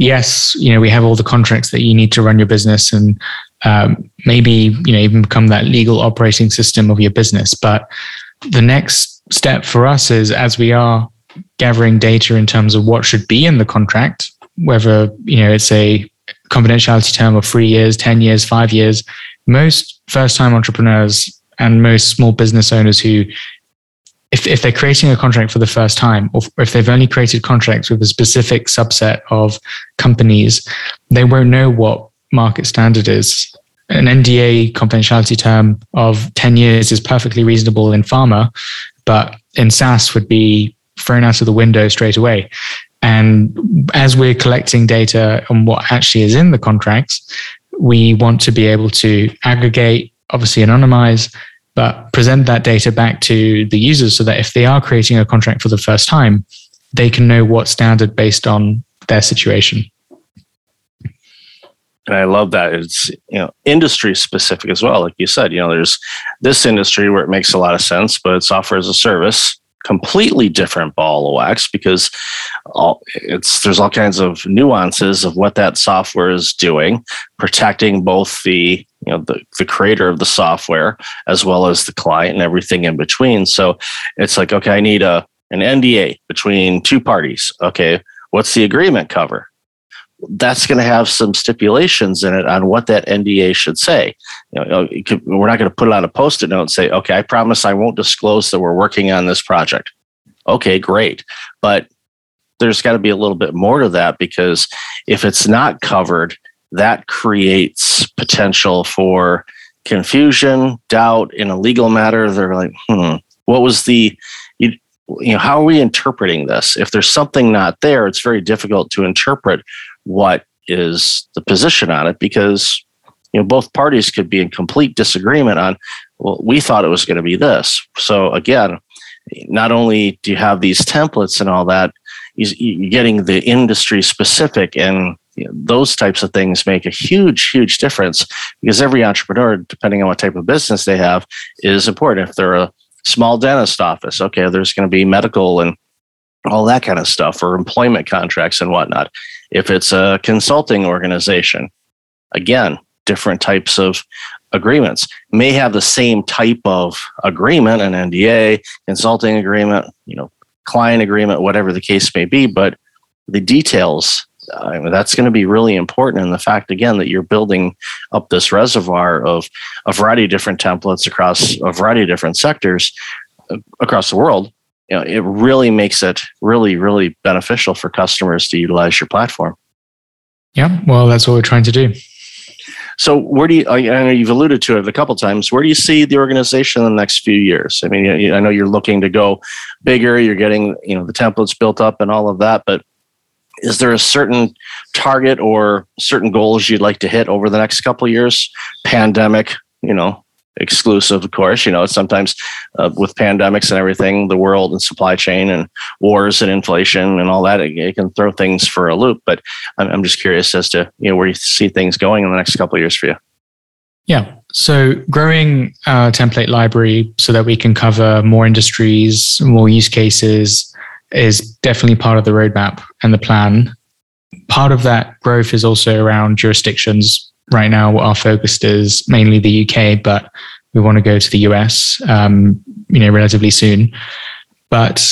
yes, 0.00 0.54
you 0.54 0.72
know, 0.72 0.80
we 0.80 0.88
have 0.88 1.04
all 1.04 1.14
the 1.14 1.22
contracts 1.22 1.70
that 1.70 1.82
you 1.82 1.94
need 1.94 2.10
to 2.10 2.22
run 2.22 2.38
your 2.38 2.48
business 2.48 2.90
and 2.90 3.20
um, 3.66 4.10
maybe, 4.24 4.74
you 4.86 4.92
know, 4.92 4.98
even 4.98 5.22
become 5.22 5.48
that 5.48 5.66
legal 5.66 6.00
operating 6.00 6.48
system 6.48 6.90
of 6.90 6.98
your 6.98 7.10
business. 7.10 7.54
But 7.54 7.86
the 8.50 8.62
next 8.62 9.22
step 9.30 9.62
for 9.62 9.86
us 9.86 10.10
is 10.10 10.32
as 10.32 10.56
we 10.56 10.72
are 10.72 11.06
gathering 11.58 11.98
data 11.98 12.34
in 12.36 12.46
terms 12.46 12.74
of 12.74 12.86
what 12.86 13.04
should 13.04 13.28
be 13.28 13.44
in 13.44 13.58
the 13.58 13.66
contract, 13.66 14.32
whether, 14.56 15.10
you 15.24 15.36
know, 15.36 15.52
it's 15.52 15.70
a 15.70 16.10
confidentiality 16.50 17.12
term 17.12 17.36
of 17.36 17.44
three 17.44 17.68
years, 17.68 17.98
10 17.98 18.22
years, 18.22 18.42
five 18.42 18.72
years, 18.72 19.04
most 19.46 20.00
first 20.08 20.34
time 20.34 20.54
entrepreneurs 20.54 21.42
and 21.58 21.82
most 21.82 22.08
small 22.08 22.32
business 22.32 22.72
owners 22.72 22.98
who 22.98 23.24
if, 24.32 24.46
if 24.46 24.62
they're 24.62 24.72
creating 24.72 25.10
a 25.10 25.16
contract 25.16 25.50
for 25.50 25.58
the 25.58 25.66
first 25.66 25.98
time, 25.98 26.30
or 26.32 26.42
if 26.58 26.72
they've 26.72 26.88
only 26.88 27.06
created 27.06 27.42
contracts 27.42 27.90
with 27.90 28.00
a 28.02 28.06
specific 28.06 28.66
subset 28.66 29.22
of 29.30 29.58
companies, 29.98 30.66
they 31.10 31.24
won't 31.24 31.48
know 31.48 31.68
what 31.68 32.08
market 32.32 32.66
standard 32.66 33.08
is. 33.08 33.52
An 33.88 34.04
NDA 34.04 34.72
confidentiality 34.72 35.36
term 35.36 35.80
of 35.94 36.32
10 36.34 36.56
years 36.56 36.92
is 36.92 37.00
perfectly 37.00 37.42
reasonable 37.42 37.92
in 37.92 38.02
pharma, 38.02 38.54
but 39.04 39.36
in 39.56 39.70
SaaS 39.70 40.14
would 40.14 40.28
be 40.28 40.76
thrown 40.96 41.24
out 41.24 41.40
of 41.40 41.46
the 41.46 41.52
window 41.52 41.88
straight 41.88 42.16
away. 42.16 42.48
And 43.02 43.90
as 43.94 44.16
we're 44.16 44.34
collecting 44.34 44.86
data 44.86 45.44
on 45.50 45.64
what 45.64 45.90
actually 45.90 46.22
is 46.22 46.36
in 46.36 46.52
the 46.52 46.58
contracts, 46.58 47.34
we 47.80 48.14
want 48.14 48.40
to 48.42 48.52
be 48.52 48.66
able 48.66 48.90
to 48.90 49.34
aggregate, 49.42 50.12
obviously 50.30 50.62
anonymize, 50.62 51.34
but 51.80 52.12
present 52.12 52.44
that 52.44 52.62
data 52.62 52.92
back 52.92 53.22
to 53.22 53.64
the 53.70 53.78
users 53.78 54.14
so 54.14 54.22
that 54.22 54.38
if 54.38 54.52
they 54.52 54.66
are 54.66 54.82
creating 54.82 55.16
a 55.16 55.24
contract 55.24 55.62
for 55.62 55.70
the 55.70 55.78
first 55.78 56.06
time, 56.06 56.44
they 56.92 57.08
can 57.08 57.26
know 57.26 57.42
what 57.42 57.68
standard 57.68 58.14
based 58.14 58.46
on 58.46 58.84
their 59.08 59.22
situation. 59.22 59.82
And 62.06 62.16
I 62.16 62.24
love 62.24 62.50
that 62.50 62.74
it's 62.74 63.08
you 63.30 63.38
know 63.38 63.50
industry 63.64 64.14
specific 64.14 64.68
as 64.70 64.82
well. 64.82 65.00
Like 65.00 65.14
you 65.16 65.26
said, 65.26 65.54
you 65.54 65.58
know, 65.60 65.70
there's 65.70 65.98
this 66.42 66.66
industry 66.66 67.08
where 67.08 67.24
it 67.24 67.30
makes 67.30 67.54
a 67.54 67.58
lot 67.58 67.74
of 67.74 67.80
sense, 67.80 68.18
but 68.18 68.42
software 68.42 68.76
as 68.76 68.86
a 68.86 68.92
service 68.92 69.56
completely 69.82 70.50
different 70.50 70.94
ball 70.94 71.28
of 71.28 71.34
wax 71.34 71.66
because 71.66 72.10
all, 72.72 73.00
it's 73.14 73.62
there's 73.62 73.80
all 73.80 73.88
kinds 73.88 74.18
of 74.18 74.44
nuances 74.44 75.24
of 75.24 75.34
what 75.36 75.54
that 75.54 75.78
software 75.78 76.28
is 76.28 76.52
doing, 76.52 77.02
protecting 77.38 78.04
both 78.04 78.42
the 78.42 78.86
you 79.06 79.12
know 79.12 79.18
the, 79.18 79.40
the 79.58 79.64
creator 79.64 80.08
of 80.08 80.18
the 80.18 80.26
software 80.26 80.96
as 81.26 81.44
well 81.44 81.66
as 81.66 81.86
the 81.86 81.94
client 81.94 82.34
and 82.34 82.42
everything 82.42 82.84
in 82.84 82.96
between. 82.96 83.46
So 83.46 83.78
it's 84.16 84.36
like, 84.36 84.52
okay, 84.52 84.72
I 84.72 84.80
need 84.80 85.02
a 85.02 85.26
an 85.50 85.60
NDA 85.60 86.18
between 86.28 86.82
two 86.82 87.00
parties. 87.00 87.52
Okay, 87.62 88.02
what's 88.30 88.54
the 88.54 88.64
agreement 88.64 89.08
cover? 89.08 89.50
that's 90.30 90.66
going 90.66 90.78
to 90.78 90.84
have 90.84 91.08
some 91.08 91.34
stipulations 91.34 92.22
in 92.24 92.34
it 92.34 92.46
on 92.46 92.66
what 92.66 92.86
that 92.86 93.06
NDA 93.06 93.56
should 93.56 93.78
say. 93.78 94.14
You 94.52 94.64
know, 94.64 94.88
could, 95.06 95.24
we're 95.24 95.46
not 95.46 95.58
going 95.58 95.70
to 95.70 95.74
put 95.74 95.88
it 95.88 95.94
on 95.94 96.04
a 96.04 96.08
post-it 96.08 96.48
note 96.48 96.60
and 96.60 96.70
say, 96.70 96.90
"Okay, 96.90 97.16
I 97.16 97.22
promise 97.22 97.64
I 97.64 97.74
won't 97.74 97.96
disclose 97.96 98.50
that 98.50 98.60
we're 98.60 98.74
working 98.74 99.10
on 99.10 99.26
this 99.26 99.42
project." 99.42 99.92
Okay, 100.46 100.78
great, 100.78 101.24
but 101.62 101.88
there's 102.58 102.82
got 102.82 102.92
to 102.92 102.98
be 102.98 103.08
a 103.08 103.16
little 103.16 103.36
bit 103.36 103.54
more 103.54 103.80
to 103.80 103.88
that 103.88 104.18
because 104.18 104.68
if 105.06 105.24
it's 105.24 105.48
not 105.48 105.80
covered, 105.80 106.36
that 106.72 107.06
creates 107.06 108.06
potential 108.10 108.84
for 108.84 109.44
confusion, 109.84 110.78
doubt 110.88 111.32
in 111.34 111.50
a 111.50 111.58
legal 111.58 111.88
matter. 111.88 112.30
They're 112.30 112.54
like, 112.54 112.72
hmm, 112.88 113.16
what 113.46 113.62
was 113.62 113.84
the, 113.84 114.16
you, 114.58 114.72
you 115.18 115.32
know, 115.32 115.38
how 115.38 115.60
are 115.60 115.64
we 115.64 115.80
interpreting 115.80 116.46
this? 116.46 116.76
If 116.76 116.90
there's 116.90 117.10
something 117.10 117.50
not 117.50 117.80
there, 117.80 118.06
it's 118.06 118.22
very 118.22 118.40
difficult 118.40 118.90
to 118.92 119.04
interpret 119.04 119.62
what 120.04 120.44
is 120.68 121.28
the 121.34 121.40
position 121.40 121.90
on 121.90 122.06
it 122.06 122.18
because 122.18 122.84
you 123.32 123.40
know 123.40 123.46
both 123.46 123.72
parties 123.72 124.10
could 124.10 124.30
be 124.30 124.40
in 124.40 124.50
complete 124.50 124.94
disagreement 124.94 125.58
on 125.58 125.76
well 126.18 126.40
we 126.44 126.60
thought 126.60 126.84
it 126.84 126.88
was 126.88 127.04
going 127.04 127.16
to 127.16 127.22
be 127.22 127.36
this 127.36 127.86
so 127.96 128.32
again 128.32 128.78
not 129.48 129.72
only 129.72 130.18
do 130.22 130.30
you 130.30 130.36
have 130.36 130.60
these 130.60 130.80
templates 130.80 131.40
and 131.40 131.50
all 131.50 131.64
that 131.64 131.92
you're 132.36 132.90
getting 132.90 133.24
the 133.24 133.40
industry 133.40 134.02
specific 134.02 134.76
and 134.76 135.16
you 135.40 135.46
know, 135.46 135.52
those 135.54 135.96
types 135.96 136.22
of 136.22 136.32
things 136.32 136.66
make 136.66 136.86
a 136.86 136.90
huge 136.90 137.50
huge 137.50 137.78
difference 137.78 138.26
because 138.60 138.80
every 138.82 139.02
entrepreneur 139.02 139.56
depending 139.56 140.02
on 140.02 140.08
what 140.08 140.18
type 140.18 140.36
of 140.36 140.46
business 140.46 140.84
they 140.84 140.96
have 140.96 141.26
is 141.58 141.88
important. 141.88 142.28
If 142.28 142.36
they're 142.36 142.54
a 142.54 142.72
small 143.04 143.38
dentist 143.38 143.80
office 143.80 144.20
okay 144.20 144.50
there's 144.50 144.74
going 144.74 144.86
to 144.86 144.94
be 144.94 145.06
medical 145.06 145.60
and 145.60 145.74
all 146.50 146.66
that 146.66 146.82
kind 146.82 146.98
of 146.98 147.08
stuff 147.08 147.42
or 147.42 147.54
employment 147.54 148.06
contracts 148.08 148.60
and 148.60 148.70
whatnot. 148.70 149.10
If 149.50 149.70
it's 149.70 149.92
a 149.92 150.20
consulting 150.22 150.84
organization 150.84 151.70
again 152.34 152.78
different 153.06 153.40
types 153.40 153.78
of 153.78 154.04
agreements. 154.52 155.08
May 155.32 155.52
have 155.52 155.72
the 155.72 155.80
same 155.80 156.22
type 156.24 156.60
of 156.64 157.00
agreement 157.24 157.82
an 157.82 157.92
nda 158.10 158.60
consulting 158.86 159.36
agreement 159.36 159.86
you 160.06 160.16
know 160.16 160.30
client 160.64 161.02
agreement 161.02 161.40
whatever 161.40 161.72
the 161.72 161.80
case 161.80 162.14
may 162.14 162.24
be 162.24 162.46
but 162.46 162.76
the 163.28 163.40
details 163.40 164.26
I 164.54 164.78
mean, 164.78 164.90
that's 164.90 165.14
going 165.14 165.24
to 165.24 165.30
be 165.30 165.44
really 165.44 165.76
important 165.76 166.24
and 166.24 166.32
the 166.32 166.38
fact 166.38 166.70
again 166.70 166.98
that 166.98 167.08
you're 167.08 167.22
building 167.22 167.76
up 168.12 168.28
this 168.28 168.52
reservoir 168.52 169.24
of 169.24 169.48
a 169.86 169.92
variety 169.92 170.24
of 170.24 170.30
different 170.30 170.60
templates 170.60 171.06
across 171.06 171.56
a 171.62 171.72
variety 171.72 172.02
of 172.02 172.08
different 172.08 172.36
sectors 172.36 172.92
uh, 173.50 173.56
across 173.80 174.10
the 174.10 174.16
world 174.16 174.52
you 174.88 174.96
know, 174.96 175.02
it 175.02 175.20
really 175.20 175.70
makes 175.70 176.02
it 176.02 176.20
really 176.40 176.76
really 176.76 177.16
beneficial 177.22 177.74
for 177.74 177.90
customers 177.90 178.48
to 178.48 178.58
utilize 178.58 179.00
your 179.00 179.08
platform 179.08 179.54
yeah 180.54 180.80
well 180.86 181.06
that's 181.06 181.26
what 181.26 181.34
we're 181.34 181.42
trying 181.42 181.64
to 181.64 181.72
do 181.72 181.92
so, 183.00 183.16
where 183.16 183.48
do 183.48 183.54
you? 183.54 183.66
I 183.66 183.80
know 183.80 184.10
you've 184.10 184.28
alluded 184.28 184.60
to 184.60 184.76
it 184.76 184.86
a 184.86 184.92
couple 184.92 185.16
times. 185.16 185.50
Where 185.50 185.62
do 185.62 185.70
you 185.70 185.74
see 185.74 186.04
the 186.04 186.18
organization 186.18 186.82
in 186.82 186.90
the 186.90 187.00
next 187.00 187.20
few 187.20 187.38
years? 187.38 187.80
I 187.82 187.88
mean, 187.88 188.30
I 188.30 188.40
know 188.40 188.50
you're 188.50 188.68
looking 188.68 189.00
to 189.00 189.08
go 189.08 189.40
bigger. 189.82 190.20
You're 190.20 190.34
getting, 190.34 190.76
you 190.82 190.98
know, 190.98 191.06
the 191.06 191.14
templates 191.14 191.58
built 191.58 191.80
up 191.80 192.02
and 192.02 192.10
all 192.10 192.28
of 192.28 192.40
that. 192.40 192.64
But 192.66 192.84
is 193.62 193.78
there 193.78 193.92
a 193.92 193.98
certain 193.98 194.54
target 194.94 195.38
or 195.38 195.86
certain 195.98 196.30
goals 196.30 196.68
you'd 196.68 196.80
like 196.80 196.98
to 197.00 197.08
hit 197.08 197.28
over 197.28 197.48
the 197.48 197.58
next 197.58 197.80
couple 197.82 198.08
years? 198.08 198.50
Pandemic, 198.84 199.54
you 199.82 199.94
know, 199.94 200.24
exclusive, 200.56 201.24
of 201.24 201.30
course. 201.30 201.66
You 201.66 201.72
know, 201.72 201.86
sometimes 201.86 202.34
uh, 202.78 202.90
with 202.96 203.14
pandemics 203.14 203.70
and 203.70 203.78
everything, 203.78 204.28
the 204.28 204.36
world 204.36 204.72
and 204.72 204.82
supply 204.82 205.16
chain 205.16 205.50
and 205.50 205.68
wars 206.00 206.42
and 206.42 206.50
inflation 206.50 207.18
and 207.18 207.28
all 207.28 207.42
that, 207.42 207.60
it, 207.60 207.76
it 207.76 207.94
can 207.94 208.10
throw 208.10 208.32
things 208.32 208.66
for 208.66 208.88
a 208.88 208.96
loop. 208.96 209.22
But 209.26 209.40
I'm, 209.78 209.88
I'm, 209.88 210.02
just 210.02 210.20
curious 210.20 210.54
as 210.54 210.68
to 210.70 210.90
you 210.98 211.10
know 211.10 211.16
where 211.16 211.28
you 211.28 211.34
see 211.34 211.68
things 211.68 211.96
going 211.96 212.24
in 212.24 212.30
the 212.30 212.36
next 212.36 212.56
couple 212.56 212.76
of 212.76 212.80
years 212.80 212.96
for 212.96 213.06
you. 213.06 213.16
Yeah. 214.06 214.34
So 214.52 214.94
growing 215.08 215.72
our 215.86 216.10
template 216.10 216.48
library 216.48 217.12
so 217.18 217.32
that 217.32 217.44
we 217.44 217.56
can 217.56 217.74
cover 217.74 218.22
more 218.24 218.44
industries, 218.44 219.40
more 219.40 219.68
use 219.68 219.88
cases 219.88 220.69
is 221.12 221.56
definitely 221.62 221.96
part 221.96 222.18
of 222.18 222.24
the 222.24 222.30
roadmap 222.30 222.82
and 223.02 223.12
the 223.12 223.18
plan. 223.18 223.72
Part 224.48 224.72
of 224.72 224.82
that 224.84 225.18
growth 225.20 225.52
is 225.54 225.64
also 225.64 226.02
around 226.02 226.38
jurisdictions 226.38 227.30
right 227.52 227.68
now 227.68 227.98
our 227.98 228.14
focus 228.14 228.62
is 228.62 229.06
mainly 229.08 229.38
the 229.38 229.68
UK, 229.68 230.02
but 230.02 230.30
we 230.74 230.80
want 230.80 230.96
to 230.96 231.02
go 231.02 231.18
to 231.18 231.30
the 231.30 231.38
US, 231.38 232.00
um, 232.08 232.62
you 232.88 233.00
know, 233.00 233.10
relatively 233.10 233.50
soon. 233.50 233.90
But 234.68 235.04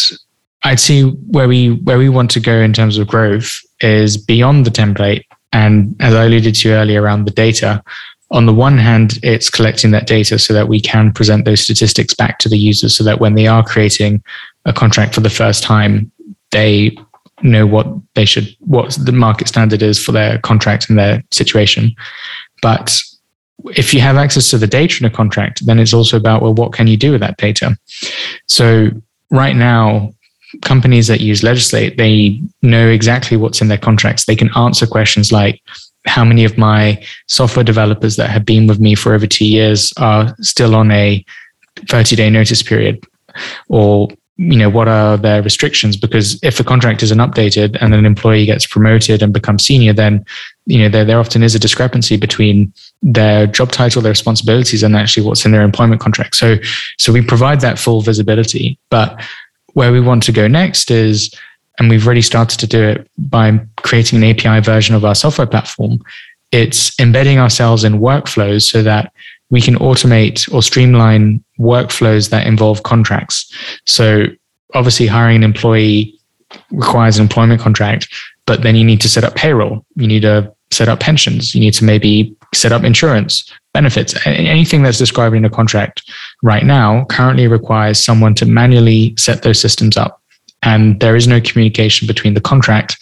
I'd 0.62 0.80
see 0.80 1.02
where 1.02 1.48
we 1.48 1.72
where 1.82 1.98
we 1.98 2.08
want 2.08 2.30
to 2.32 2.40
go 2.40 2.54
in 2.60 2.72
terms 2.72 2.98
of 2.98 3.08
growth 3.08 3.58
is 3.80 4.16
beyond 4.16 4.66
the 4.66 4.70
template. 4.70 5.24
And 5.52 5.96
as 6.00 6.14
I 6.14 6.24
alluded 6.24 6.54
to 6.56 6.72
earlier 6.72 7.02
around 7.02 7.24
the 7.24 7.32
data, 7.32 7.82
on 8.30 8.46
the 8.46 8.54
one 8.54 8.76
hand, 8.76 9.18
it's 9.22 9.48
collecting 9.48 9.90
that 9.92 10.06
data 10.06 10.38
so 10.38 10.52
that 10.52 10.68
we 10.68 10.80
can 10.80 11.12
present 11.12 11.44
those 11.44 11.60
statistics 11.60 12.14
back 12.14 12.38
to 12.40 12.48
the 12.48 12.58
users 12.58 12.96
so 12.96 13.02
that 13.04 13.20
when 13.20 13.34
they 13.34 13.46
are 13.46 13.64
creating 13.64 14.22
a 14.68 14.72
contract 14.72 15.14
for 15.14 15.20
the 15.20 15.30
first 15.30 15.62
time, 15.62 16.12
they 16.50 16.96
know 17.42 17.66
what 17.66 17.86
they 18.14 18.24
should 18.24 18.48
what 18.60 18.96
the 19.04 19.12
market 19.12 19.48
standard 19.48 19.82
is 19.82 20.02
for 20.02 20.12
their 20.12 20.38
contract 20.38 20.88
and 20.88 20.98
their 20.98 21.22
situation. 21.32 21.94
But 22.62 23.00
if 23.74 23.92
you 23.92 24.00
have 24.00 24.16
access 24.16 24.50
to 24.50 24.58
the 24.58 24.66
data 24.66 24.96
in 25.00 25.06
a 25.06 25.14
contract 25.14 25.64
then 25.66 25.78
it's 25.78 25.94
also 25.94 26.16
about 26.16 26.42
well 26.42 26.54
what 26.54 26.72
can 26.72 26.86
you 26.86 26.96
do 26.96 27.12
with 27.12 27.20
that 27.20 27.36
data? 27.36 27.76
So 28.46 28.90
right 29.30 29.56
now 29.56 30.12
companies 30.62 31.06
that 31.08 31.20
use 31.20 31.42
legislate 31.42 31.96
they 31.96 32.40
know 32.62 32.88
exactly 32.88 33.36
what's 33.36 33.60
in 33.60 33.68
their 33.68 33.78
contracts. 33.78 34.24
They 34.24 34.36
can 34.36 34.50
answer 34.56 34.86
questions 34.86 35.30
like 35.30 35.62
how 36.06 36.24
many 36.24 36.44
of 36.44 36.58
my 36.58 37.02
software 37.26 37.64
developers 37.64 38.16
that 38.16 38.30
have 38.30 38.44
been 38.44 38.66
with 38.66 38.80
me 38.80 38.94
for 38.94 39.14
over 39.14 39.26
two 39.26 39.46
years 39.46 39.92
are 39.98 40.34
still 40.40 40.74
on 40.74 40.90
a 40.90 41.24
30 41.88 42.16
day 42.16 42.30
notice 42.30 42.62
period? 42.62 43.04
Or 43.68 44.08
you 44.38 44.56
know 44.56 44.70
what 44.70 44.86
are 44.86 45.16
their 45.16 45.42
restrictions? 45.42 45.96
Because 45.96 46.38
if 46.42 46.60
a 46.60 46.64
contract 46.64 47.02
isn't 47.02 47.18
updated 47.18 47.76
and 47.80 47.92
an 47.92 48.06
employee 48.06 48.46
gets 48.46 48.66
promoted 48.66 49.20
and 49.20 49.32
becomes 49.32 49.66
senior 49.66 49.92
then 49.92 50.24
you 50.66 50.78
know 50.78 50.88
there, 50.88 51.04
there 51.04 51.18
often 51.18 51.42
is 51.42 51.54
a 51.54 51.58
discrepancy 51.58 52.16
between 52.16 52.72
their 53.02 53.46
job 53.48 53.72
title 53.72 54.00
their 54.00 54.12
responsibilities 54.12 54.82
and 54.82 54.96
actually 54.96 55.26
what's 55.26 55.44
in 55.44 55.50
their 55.52 55.62
employment 55.62 56.00
contract. 56.00 56.36
So 56.36 56.56
so 56.98 57.12
we 57.12 57.20
provide 57.20 57.60
that 57.60 57.78
full 57.78 58.00
visibility. 58.00 58.78
But 58.90 59.20
where 59.74 59.92
we 59.92 60.00
want 60.00 60.22
to 60.24 60.32
go 60.32 60.46
next 60.46 60.90
is 60.90 61.34
and 61.80 61.90
we've 61.90 62.06
already 62.06 62.22
started 62.22 62.58
to 62.60 62.66
do 62.66 62.82
it 62.82 63.10
by 63.18 63.60
creating 63.78 64.22
an 64.22 64.30
api 64.30 64.60
version 64.60 64.94
of 64.94 65.04
our 65.04 65.14
software 65.14 65.46
platform 65.46 66.00
it's 66.50 66.98
embedding 66.98 67.38
ourselves 67.38 67.84
in 67.84 68.00
workflows 68.00 68.62
so 68.62 68.82
that 68.82 69.12
we 69.50 69.60
can 69.60 69.74
automate 69.76 70.52
or 70.52 70.62
streamline 70.62 71.42
workflows 71.58 72.30
that 72.30 72.46
involve 72.46 72.82
contracts. 72.82 73.52
So 73.86 74.26
obviously 74.74 75.06
hiring 75.06 75.36
an 75.36 75.44
employee 75.44 76.14
requires 76.70 77.18
an 77.18 77.22
employment 77.22 77.60
contract, 77.60 78.08
but 78.46 78.62
then 78.62 78.76
you 78.76 78.84
need 78.84 79.00
to 79.00 79.08
set 79.08 79.24
up 79.24 79.34
payroll. 79.34 79.84
You 79.96 80.06
need 80.06 80.22
to 80.22 80.52
set 80.70 80.88
up 80.88 81.00
pensions. 81.00 81.54
You 81.54 81.60
need 81.60 81.74
to 81.74 81.84
maybe 81.84 82.36
set 82.54 82.72
up 82.72 82.84
insurance, 82.84 83.50
benefits. 83.72 84.14
Anything 84.26 84.82
that's 84.82 84.98
described 84.98 85.34
in 85.34 85.44
a 85.44 85.50
contract 85.50 86.02
right 86.42 86.64
now 86.64 87.04
currently 87.06 87.46
requires 87.46 88.02
someone 88.02 88.34
to 88.36 88.46
manually 88.46 89.14
set 89.16 89.42
those 89.42 89.60
systems 89.60 89.96
up. 89.96 90.22
And 90.62 91.00
there 91.00 91.16
is 91.16 91.26
no 91.26 91.40
communication 91.40 92.06
between 92.06 92.34
the 92.34 92.40
contract 92.40 92.96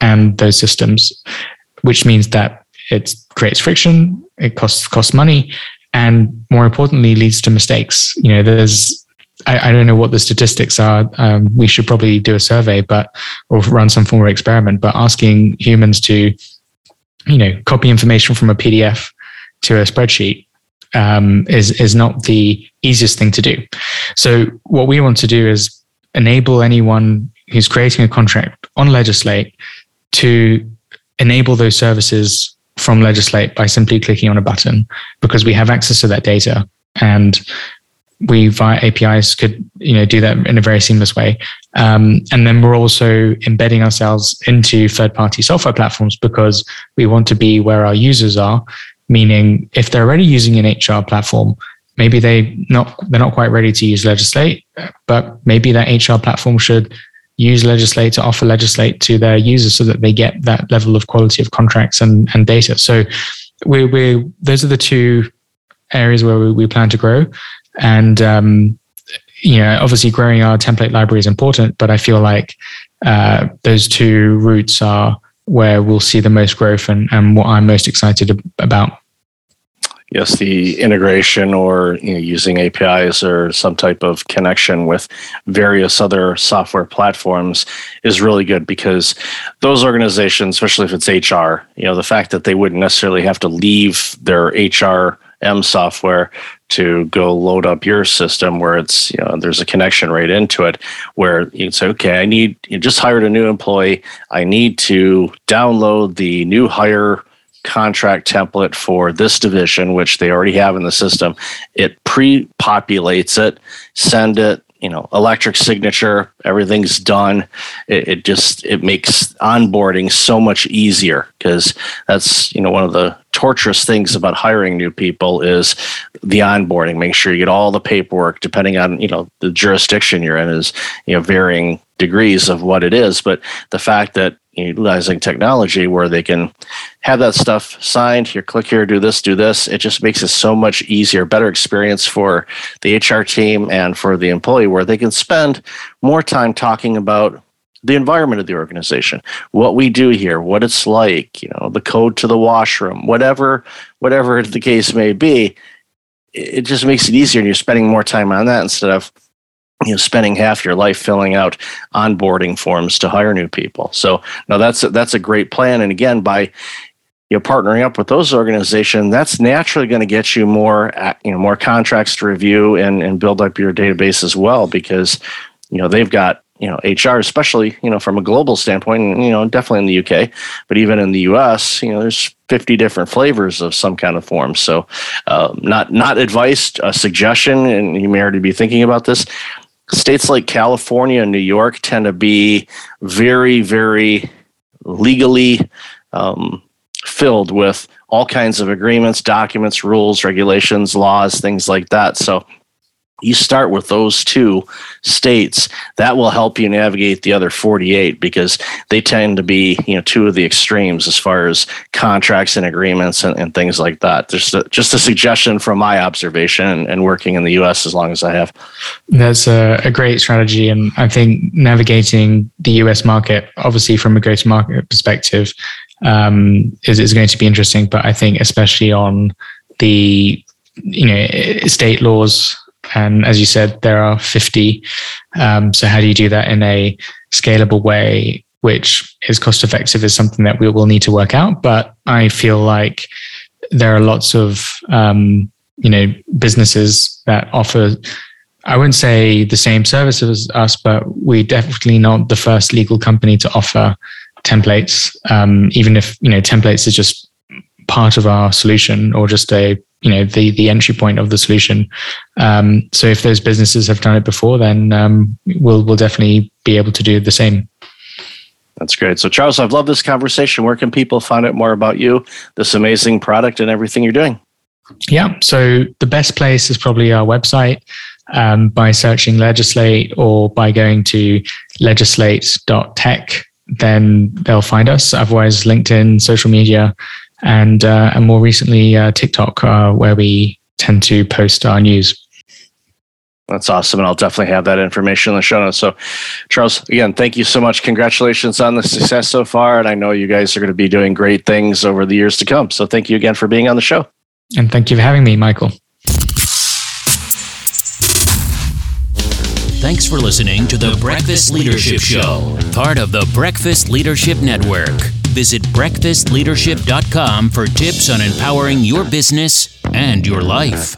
and 0.00 0.36
those 0.38 0.58
systems, 0.58 1.12
which 1.82 2.04
means 2.04 2.28
that 2.28 2.64
it 2.90 3.14
creates 3.34 3.60
friction, 3.60 4.24
it 4.38 4.56
costs 4.56 4.86
costs 4.86 5.14
money, 5.14 5.52
and 5.92 6.46
more 6.50 6.66
importantly 6.66 7.14
leads 7.14 7.40
to 7.42 7.50
mistakes. 7.50 8.14
You 8.16 8.34
know 8.34 8.42
there's 8.42 9.04
I, 9.46 9.68
I 9.68 9.72
don't 9.72 9.86
know 9.86 9.96
what 9.96 10.10
the 10.10 10.18
statistics 10.18 10.80
are. 10.80 11.08
Um, 11.18 11.54
we 11.56 11.66
should 11.66 11.86
probably 11.86 12.18
do 12.18 12.34
a 12.34 12.40
survey 12.40 12.80
but 12.80 13.14
or 13.48 13.60
run 13.60 13.88
some 13.88 14.04
form 14.04 14.22
of 14.22 14.28
experiment 14.28 14.80
but 14.80 14.94
asking 14.94 15.56
humans 15.60 16.00
to 16.02 16.34
you 17.26 17.38
know 17.38 17.60
copy 17.66 17.88
information 17.90 18.34
from 18.34 18.50
a 18.50 18.54
pdf 18.54 19.12
to 19.62 19.76
a 19.76 19.84
spreadsheet 19.84 20.46
um, 20.94 21.46
is 21.48 21.80
is 21.80 21.94
not 21.94 22.22
the 22.24 22.66
easiest 22.82 23.18
thing 23.18 23.30
to 23.32 23.42
do. 23.42 23.56
So 24.16 24.46
what 24.64 24.86
we 24.86 25.00
want 25.00 25.16
to 25.18 25.26
do 25.26 25.48
is 25.48 25.74
enable 26.14 26.62
anyone 26.62 27.30
who's 27.50 27.68
creating 27.68 28.04
a 28.04 28.08
contract 28.08 28.66
on 28.76 28.88
legislate 28.88 29.54
to 30.12 30.68
enable 31.18 31.56
those 31.56 31.76
services 31.76 32.54
from 32.78 33.00
Legislate 33.00 33.54
by 33.54 33.66
simply 33.66 34.00
clicking 34.00 34.28
on 34.28 34.38
a 34.38 34.42
button 34.42 34.86
because 35.20 35.44
we 35.44 35.52
have 35.52 35.70
access 35.70 36.00
to 36.00 36.06
that 36.08 36.24
data 36.24 36.68
and 37.00 37.40
we 38.26 38.48
via 38.48 38.80
APIs 38.82 39.34
could 39.34 39.64
you 39.78 39.94
know 39.94 40.04
do 40.04 40.20
that 40.20 40.36
in 40.46 40.58
a 40.58 40.60
very 40.60 40.80
seamless 40.80 41.14
way. 41.14 41.38
Um, 41.76 42.22
and 42.32 42.46
then 42.46 42.62
we're 42.62 42.76
also 42.76 43.36
embedding 43.46 43.82
ourselves 43.82 44.40
into 44.46 44.88
third-party 44.88 45.42
software 45.42 45.74
platforms 45.74 46.16
because 46.16 46.64
we 46.96 47.06
want 47.06 47.28
to 47.28 47.34
be 47.34 47.60
where 47.60 47.86
our 47.86 47.94
users 47.94 48.36
are. 48.36 48.64
Meaning, 49.08 49.70
if 49.72 49.90
they're 49.90 50.02
already 50.02 50.24
using 50.24 50.58
an 50.58 50.66
HR 50.66 51.02
platform, 51.02 51.56
maybe 51.96 52.18
they 52.18 52.56
not 52.68 52.98
they're 53.08 53.20
not 53.20 53.34
quite 53.34 53.50
ready 53.50 53.72
to 53.72 53.86
use 53.86 54.04
Legislate, 54.04 54.64
but 55.06 55.38
maybe 55.46 55.72
that 55.72 55.88
HR 55.88 56.20
platform 56.20 56.58
should 56.58 56.92
use 57.38 57.64
legislate 57.64 58.12
to 58.12 58.22
offer 58.22 58.44
legislate 58.44 59.00
to 59.00 59.16
their 59.16 59.36
users 59.36 59.74
so 59.74 59.84
that 59.84 60.02
they 60.02 60.12
get 60.12 60.42
that 60.42 60.70
level 60.70 60.96
of 60.96 61.06
quality 61.06 61.40
of 61.40 61.50
contracts 61.52 62.00
and, 62.00 62.28
and 62.34 62.46
data. 62.46 62.76
So 62.76 63.04
we 63.64 63.86
we 63.86 64.30
those 64.42 64.62
are 64.64 64.68
the 64.68 64.76
two 64.76 65.30
areas 65.92 66.22
where 66.22 66.38
we, 66.38 66.52
we 66.52 66.66
plan 66.66 66.90
to 66.90 66.98
grow. 66.98 67.24
And 67.78 68.20
um, 68.20 68.78
you 69.40 69.58
know, 69.58 69.78
obviously 69.80 70.10
growing 70.10 70.42
our 70.42 70.58
template 70.58 70.90
library 70.90 71.20
is 71.20 71.26
important, 71.26 71.78
but 71.78 71.90
I 71.90 71.96
feel 71.96 72.20
like 72.20 72.56
uh, 73.06 73.48
those 73.62 73.88
two 73.88 74.38
routes 74.38 74.82
are 74.82 75.18
where 75.44 75.82
we'll 75.82 76.00
see 76.00 76.20
the 76.20 76.28
most 76.28 76.56
growth 76.58 76.88
and, 76.88 77.08
and 77.12 77.36
what 77.36 77.46
I'm 77.46 77.66
most 77.66 77.88
excited 77.88 78.42
about 78.58 78.98
yes, 80.10 80.38
the 80.38 80.80
integration 80.80 81.54
or 81.54 81.98
you 82.02 82.14
know, 82.14 82.18
using 82.18 82.58
APIs 82.58 83.22
or 83.22 83.52
some 83.52 83.76
type 83.76 84.02
of 84.02 84.26
connection 84.28 84.86
with 84.86 85.08
various 85.46 86.00
other 86.00 86.36
software 86.36 86.84
platforms 86.84 87.66
is 88.02 88.20
really 88.20 88.44
good 88.44 88.66
because 88.66 89.14
those 89.60 89.84
organizations, 89.84 90.56
especially 90.56 90.86
if 90.86 90.92
it's 90.92 91.08
HR, 91.08 91.62
you 91.76 91.84
know, 91.84 91.94
the 91.94 92.02
fact 92.02 92.30
that 92.30 92.44
they 92.44 92.54
wouldn't 92.54 92.80
necessarily 92.80 93.22
have 93.22 93.38
to 93.40 93.48
leave 93.48 94.16
their 94.22 94.46
HR 94.48 95.18
software 95.62 96.30
to 96.68 97.04
go 97.06 97.32
load 97.34 97.64
up 97.64 97.86
your 97.86 98.04
system 98.04 98.58
where 98.58 98.76
it's 98.76 99.12
you 99.12 99.18
know 99.18 99.36
there's 99.38 99.60
a 99.60 99.64
connection 99.64 100.10
right 100.10 100.30
into 100.30 100.64
it 100.64 100.82
where 101.14 101.42
you 101.50 101.66
can 101.66 101.72
say 101.72 101.86
okay 101.86 102.20
I 102.20 102.26
need 102.26 102.56
you 102.68 102.78
just 102.78 102.98
hired 102.98 103.22
a 103.22 103.30
new 103.30 103.48
employee. 103.48 104.02
I 104.32 104.44
need 104.44 104.78
to 104.78 105.32
download 105.46 106.16
the 106.16 106.44
new 106.44 106.66
hire 106.66 107.22
contract 107.64 108.30
template 108.30 108.74
for 108.74 109.12
this 109.12 109.38
division, 109.38 109.94
which 109.94 110.18
they 110.18 110.30
already 110.30 110.54
have 110.54 110.76
in 110.76 110.82
the 110.82 110.92
system. 110.92 111.34
It 111.74 112.02
pre 112.04 112.48
populates 112.60 113.38
it, 113.38 113.58
send 113.94 114.38
it, 114.38 114.62
you 114.80 114.88
know, 114.88 115.08
electric 115.12 115.56
signature, 115.56 116.32
everything's 116.44 116.98
done. 117.00 117.46
It, 117.88 118.08
it 118.08 118.24
just, 118.24 118.64
it 118.64 118.82
makes 118.82 119.32
onboarding 119.34 120.10
so 120.10 120.40
much 120.40 120.66
easier 120.66 121.26
because 121.38 121.74
that's, 122.06 122.54
you 122.54 122.60
know, 122.60 122.70
one 122.70 122.84
of 122.84 122.92
the 122.92 123.16
torturous 123.32 123.84
things 123.84 124.14
about 124.14 124.34
hiring 124.34 124.76
new 124.76 124.90
people 124.90 125.40
is 125.40 125.74
the 126.22 126.40
onboarding. 126.40 126.96
Make 126.96 127.14
sure 127.14 127.32
you 127.32 127.40
get 127.40 127.48
all 127.48 127.72
the 127.72 127.80
paperwork, 127.80 128.40
depending 128.40 128.76
on, 128.76 129.00
you 129.00 129.08
know, 129.08 129.28
the 129.40 129.50
jurisdiction 129.50 130.22
you're 130.22 130.36
in 130.36 130.48
is, 130.48 130.72
you 131.06 131.14
know, 131.14 131.20
varying 131.20 131.80
degrees 131.98 132.48
of 132.48 132.62
what 132.62 132.84
it 132.84 132.94
is. 132.94 133.20
But 133.20 133.40
the 133.70 133.78
fact 133.78 134.14
that 134.14 134.36
utilizing 134.66 135.20
technology 135.20 135.86
where 135.86 136.08
they 136.08 136.22
can 136.22 136.52
have 137.00 137.18
that 137.18 137.34
stuff 137.34 137.82
signed 137.82 138.28
here 138.28 138.42
click 138.42 138.66
here 138.66 138.84
do 138.84 139.00
this 139.00 139.22
do 139.22 139.34
this. 139.34 139.68
It 139.68 139.78
just 139.78 140.02
makes 140.02 140.22
it 140.22 140.28
so 140.28 140.54
much 140.54 140.82
easier 140.82 141.24
better 141.24 141.48
experience 141.48 142.06
for 142.06 142.46
the 142.82 142.96
hr 142.96 143.22
team 143.22 143.70
and 143.70 143.96
for 143.96 144.16
the 144.16 144.28
employee 144.28 144.66
where 144.66 144.84
they 144.84 144.98
can 144.98 145.10
spend 145.10 145.62
more 146.02 146.22
time 146.22 146.54
talking 146.54 146.96
about 146.96 147.42
the 147.84 147.94
environment 147.94 148.40
of 148.40 148.48
the 148.48 148.54
organization 148.54 149.22
what 149.52 149.76
we 149.76 149.88
do 149.88 150.08
here 150.08 150.40
what 150.40 150.64
it's 150.64 150.84
like 150.84 151.40
you 151.42 151.48
know 151.60 151.68
the 151.68 151.80
code 151.80 152.16
to 152.16 152.26
the 152.26 152.36
washroom 152.36 153.06
whatever 153.06 153.64
whatever 154.00 154.42
the 154.42 154.60
case 154.60 154.94
may 154.94 155.12
be. 155.12 155.54
It 156.32 156.62
just 156.62 156.84
makes 156.84 157.08
it 157.08 157.14
easier 157.14 157.40
and 157.40 157.46
you're 157.46 157.54
spending 157.54 157.88
more 157.88 158.04
time 158.04 158.32
on 158.32 158.46
that 158.46 158.62
instead 158.62 158.90
of 158.90 159.10
you 159.84 159.92
know 159.92 159.96
spending 159.96 160.34
half 160.34 160.64
your 160.64 160.74
life 160.74 160.98
filling 160.98 161.34
out 161.34 161.56
onboarding 161.94 162.58
forms 162.58 162.98
to 162.98 163.08
hire 163.08 163.32
new 163.32 163.48
people 163.48 163.90
so 163.92 164.22
now 164.48 164.58
that's 164.58 164.82
a, 164.82 164.90
that's 164.90 165.14
a 165.14 165.18
great 165.18 165.50
plan 165.50 165.80
and 165.80 165.92
again 165.92 166.20
by 166.20 166.40
you 167.30 167.36
know 167.36 167.40
partnering 167.40 167.82
up 167.82 167.96
with 167.96 168.08
those 168.08 168.34
organizations 168.34 169.12
that's 169.12 169.38
naturally 169.38 169.86
going 169.86 170.00
to 170.00 170.06
get 170.06 170.34
you 170.34 170.46
more 170.46 170.92
you 171.24 171.30
know 171.30 171.38
more 171.38 171.56
contracts 171.56 172.16
to 172.16 172.26
review 172.26 172.76
and 172.76 173.02
and 173.02 173.20
build 173.20 173.40
up 173.40 173.58
your 173.58 173.72
database 173.72 174.24
as 174.24 174.34
well 174.34 174.66
because 174.66 175.20
you 175.70 175.78
know 175.78 175.88
they've 175.88 176.10
got 176.10 176.42
you 176.58 176.68
know 176.68 176.78
HR, 176.84 177.18
especially 177.18 177.76
you 177.82 177.90
know 177.90 177.98
from 177.98 178.18
a 178.18 178.22
global 178.22 178.56
standpoint, 178.56 179.18
you 179.18 179.30
know 179.30 179.46
definitely 179.48 179.80
in 179.80 179.86
the 179.86 179.98
UK, 179.98 180.30
but 180.66 180.76
even 180.76 180.98
in 180.98 181.12
the 181.12 181.20
US, 181.20 181.82
you 181.82 181.90
know 181.90 182.00
there's 182.00 182.34
50 182.48 182.76
different 182.76 183.08
flavors 183.08 183.60
of 183.60 183.74
some 183.74 183.96
kind 183.96 184.16
of 184.16 184.24
form. 184.24 184.54
So, 184.54 184.86
uh, 185.26 185.54
not 185.58 185.92
not 185.92 186.18
advice, 186.18 186.72
a 186.82 186.92
suggestion, 186.92 187.66
and 187.66 188.00
you 188.00 188.08
may 188.08 188.20
already 188.20 188.40
be 188.40 188.52
thinking 188.52 188.82
about 188.82 189.04
this 189.04 189.26
states 189.92 190.28
like 190.28 190.46
California 190.46 191.22
and 191.22 191.32
New 191.32 191.38
York 191.38 191.78
tend 191.82 192.04
to 192.04 192.12
be 192.12 192.68
very, 193.00 193.62
very 193.62 194.30
legally 194.84 195.70
um, 196.12 196.62
filled 197.04 197.50
with 197.50 197.88
all 198.08 198.26
kinds 198.26 198.60
of 198.60 198.68
agreements, 198.68 199.22
documents, 199.22 199.84
rules, 199.84 200.24
regulations, 200.24 200.94
laws, 200.94 201.40
things 201.40 201.68
like 201.68 201.88
that. 201.90 202.16
So 202.16 202.46
you 203.20 203.34
start 203.34 203.70
with 203.70 203.88
those 203.88 204.24
two 204.24 204.64
states 205.02 205.68
that 205.96 206.16
will 206.16 206.30
help 206.30 206.58
you 206.58 206.68
navigate 206.68 207.22
the 207.22 207.32
other 207.32 207.50
48 207.50 208.20
because 208.20 208.58
they 208.90 209.00
tend 209.00 209.36
to 209.36 209.42
be 209.42 209.78
you 209.86 209.96
know 209.96 210.02
two 210.02 210.26
of 210.26 210.34
the 210.34 210.44
extremes 210.44 211.08
as 211.08 211.16
far 211.16 211.46
as 211.46 211.66
contracts 211.92 212.56
and 212.56 212.64
agreements 212.64 213.24
and, 213.24 213.38
and 213.38 213.54
things 213.54 213.80
like 213.80 214.00
that. 214.00 214.28
Just 214.28 214.54
a, 214.54 214.62
just 214.70 214.94
a 214.94 214.98
suggestion 214.98 215.58
from 215.58 215.78
my 215.78 216.00
observation 216.00 216.66
and, 216.66 216.88
and, 216.88 217.04
working 217.04 217.34
in 217.34 217.44
the 217.44 217.52
us 217.52 217.86
as 217.86 217.94
long 217.94 218.10
as 218.10 218.22
i 218.22 218.32
have. 218.32 218.52
That's 219.08 219.46
a, 219.46 219.80
a 219.84 219.90
great 219.90 220.20
strategy 220.20 220.68
and 220.68 220.92
i 220.96 221.08
think 221.08 221.52
navigating 221.54 222.50
the 222.58 222.72
us 222.72 223.04
market 223.04 223.50
obviously 223.56 223.96
from 223.96 224.16
a 224.16 224.20
to 224.20 224.48
market 224.48 224.88
perspective 224.88 225.52
um, 226.04 226.76
is, 226.84 226.98
is 226.98 227.14
going 227.14 227.28
to 227.28 227.38
be 227.38 227.46
interesting 227.46 227.86
but 227.86 228.04
i 228.04 228.12
think 228.12 228.40
especially 228.40 228.92
on 228.92 229.34
the 229.78 230.42
you 230.76 231.06
know 231.06 231.26
state 231.66 232.00
laws 232.00 232.56
and 232.94 233.24
as 233.24 233.38
you 233.40 233.46
said, 233.46 233.80
there 233.82 234.02
are 234.02 234.18
50. 234.18 234.82
Um, 235.38 235.72
so, 235.74 235.86
how 235.86 236.00
do 236.00 236.06
you 236.06 236.14
do 236.14 236.28
that 236.28 236.50
in 236.50 236.62
a 236.62 236.96
scalable 237.32 237.82
way, 237.82 238.44
which 238.60 239.16
is 239.28 239.38
cost 239.38 239.64
effective, 239.64 240.04
is 240.04 240.14
something 240.14 240.44
that 240.44 240.60
we 240.60 240.68
will 240.68 240.86
need 240.86 241.02
to 241.02 241.12
work 241.12 241.34
out. 241.34 241.62
But 241.62 241.94
I 242.06 242.28
feel 242.28 242.58
like 242.58 243.06
there 243.70 243.94
are 243.94 244.00
lots 244.00 244.34
of, 244.34 244.66
um, 244.88 245.50
you 245.76 245.90
know, 245.90 246.12
businesses 246.38 247.22
that 247.26 247.48
offer, 247.52 247.90
I 248.64 248.76
wouldn't 248.76 248.94
say 248.94 249.44
the 249.44 249.56
same 249.56 249.84
service 249.84 250.22
as 250.22 250.48
us, 250.54 250.76
but 250.76 251.02
we're 251.06 251.44
definitely 251.44 251.98
not 251.98 252.28
the 252.28 252.36
first 252.36 252.72
legal 252.72 252.98
company 252.98 253.36
to 253.38 253.52
offer 253.52 253.96
templates. 254.44 255.14
Um, 255.30 255.68
even 255.72 255.96
if, 255.96 256.16
you 256.20 256.30
know, 256.30 256.40
templates 256.40 256.86
is 256.86 256.94
just 256.94 257.28
part 257.86 258.16
of 258.16 258.26
our 258.26 258.52
solution 258.52 259.14
or 259.14 259.26
just 259.26 259.52
a 259.52 259.78
you 260.02 260.10
know 260.10 260.24
the 260.24 260.50
the 260.52 260.70
entry 260.70 260.94
point 260.94 261.18
of 261.18 261.30
the 261.30 261.38
solution. 261.38 261.88
Um, 262.38 262.88
so 262.92 263.06
if 263.06 263.22
those 263.22 263.40
businesses 263.40 263.86
have 263.86 264.00
done 264.00 264.16
it 264.16 264.24
before, 264.24 264.58
then 264.58 264.92
um, 264.92 265.38
we'll 265.60 265.84
we'll 265.84 265.96
definitely 265.96 266.52
be 266.64 266.76
able 266.76 266.92
to 266.92 267.02
do 267.02 267.20
the 267.20 267.30
same. 267.30 267.68
That's 268.76 268.94
great. 268.94 269.18
So 269.18 269.28
Charles, 269.28 269.58
I've 269.58 269.72
loved 269.72 269.88
this 269.88 270.02
conversation. 270.02 270.64
Where 270.64 270.76
can 270.76 270.90
people 270.90 271.20
find 271.20 271.44
out 271.44 271.54
more 271.54 271.72
about 271.72 271.98
you, 271.98 272.24
this 272.54 272.74
amazing 272.74 273.20
product, 273.20 273.58
and 273.60 273.70
everything 273.70 274.04
you're 274.04 274.12
doing? 274.12 274.40
Yeah. 275.08 275.36
So 275.42 275.84
the 275.98 276.06
best 276.06 276.36
place 276.36 276.70
is 276.70 276.78
probably 276.78 277.12
our 277.12 277.26
website. 277.26 277.82
Um, 278.34 278.68
by 278.68 278.90
searching 278.90 279.38
legislate 279.38 280.12
or 280.18 280.50
by 280.50 280.70
going 280.70 281.02
to 281.04 281.42
legislate.tech, 281.80 283.46
then 283.68 284.34
they'll 284.34 284.60
find 284.60 284.90
us. 284.90 285.14
Otherwise, 285.14 285.64
LinkedIn, 285.64 286.20
social 286.20 286.50
media, 286.50 286.94
and 287.42 287.84
uh, 287.84 288.12
and 288.14 288.26
more 288.26 288.40
recently 288.40 288.96
uh, 288.96 289.12
TikTok, 289.12 289.62
uh, 289.64 289.92
where 289.92 290.14
we 290.14 290.58
tend 290.78 291.02
to 291.04 291.24
post 291.24 291.66
our 291.66 291.80
news. 291.80 292.24
That's 293.48 293.70
awesome, 293.70 294.00
and 294.00 294.06
I'll 294.06 294.14
definitely 294.14 294.52
have 294.52 294.66
that 294.66 294.78
information 294.78 295.32
in 295.32 295.38
the 295.38 295.42
show 295.42 295.58
notes. 295.58 295.78
So, 295.78 295.96
Charles, 296.50 296.86
again, 296.90 297.14
thank 297.14 297.34
you 297.34 297.44
so 297.44 297.62
much. 297.62 297.82
Congratulations 297.82 298.60
on 298.60 298.74
the 298.74 298.82
success 298.82 299.26
so 299.26 299.44
far, 299.46 299.78
and 299.78 299.88
I 299.88 299.94
know 299.94 300.10
you 300.10 300.26
guys 300.26 300.54
are 300.54 300.60
going 300.60 300.68
to 300.68 300.74
be 300.74 300.88
doing 300.88 301.14
great 301.14 301.46
things 301.46 301.82
over 301.82 302.04
the 302.04 302.14
years 302.14 302.36
to 302.38 302.44
come. 302.44 302.70
So, 302.70 302.86
thank 302.86 303.08
you 303.08 303.16
again 303.16 303.34
for 303.34 303.48
being 303.48 303.66
on 303.66 303.74
the 303.74 303.82
show. 303.82 304.06
And 304.56 304.70
thank 304.70 304.90
you 304.90 304.96
for 304.96 305.02
having 305.02 305.24
me, 305.24 305.36
Michael. 305.36 305.72
Thanks 309.80 310.06
for 310.06 310.18
listening 310.18 310.66
to 310.66 310.76
the 310.76 310.98
Breakfast 311.00 311.52
Leadership 311.52 312.00
Show, 312.00 312.58
part 312.72 312.98
of 312.98 313.12
the 313.12 313.30
Breakfast 313.32 313.88
Leadership 313.88 314.38
Network. 314.38 315.17
Visit 315.34 315.62
breakfastleadership.com 315.68 317.50
for 317.50 317.66
tips 317.66 318.10
on 318.10 318.20
empowering 318.20 318.80
your 318.80 319.04
business 319.04 319.80
and 319.94 320.26
your 320.26 320.42
life. 320.42 320.96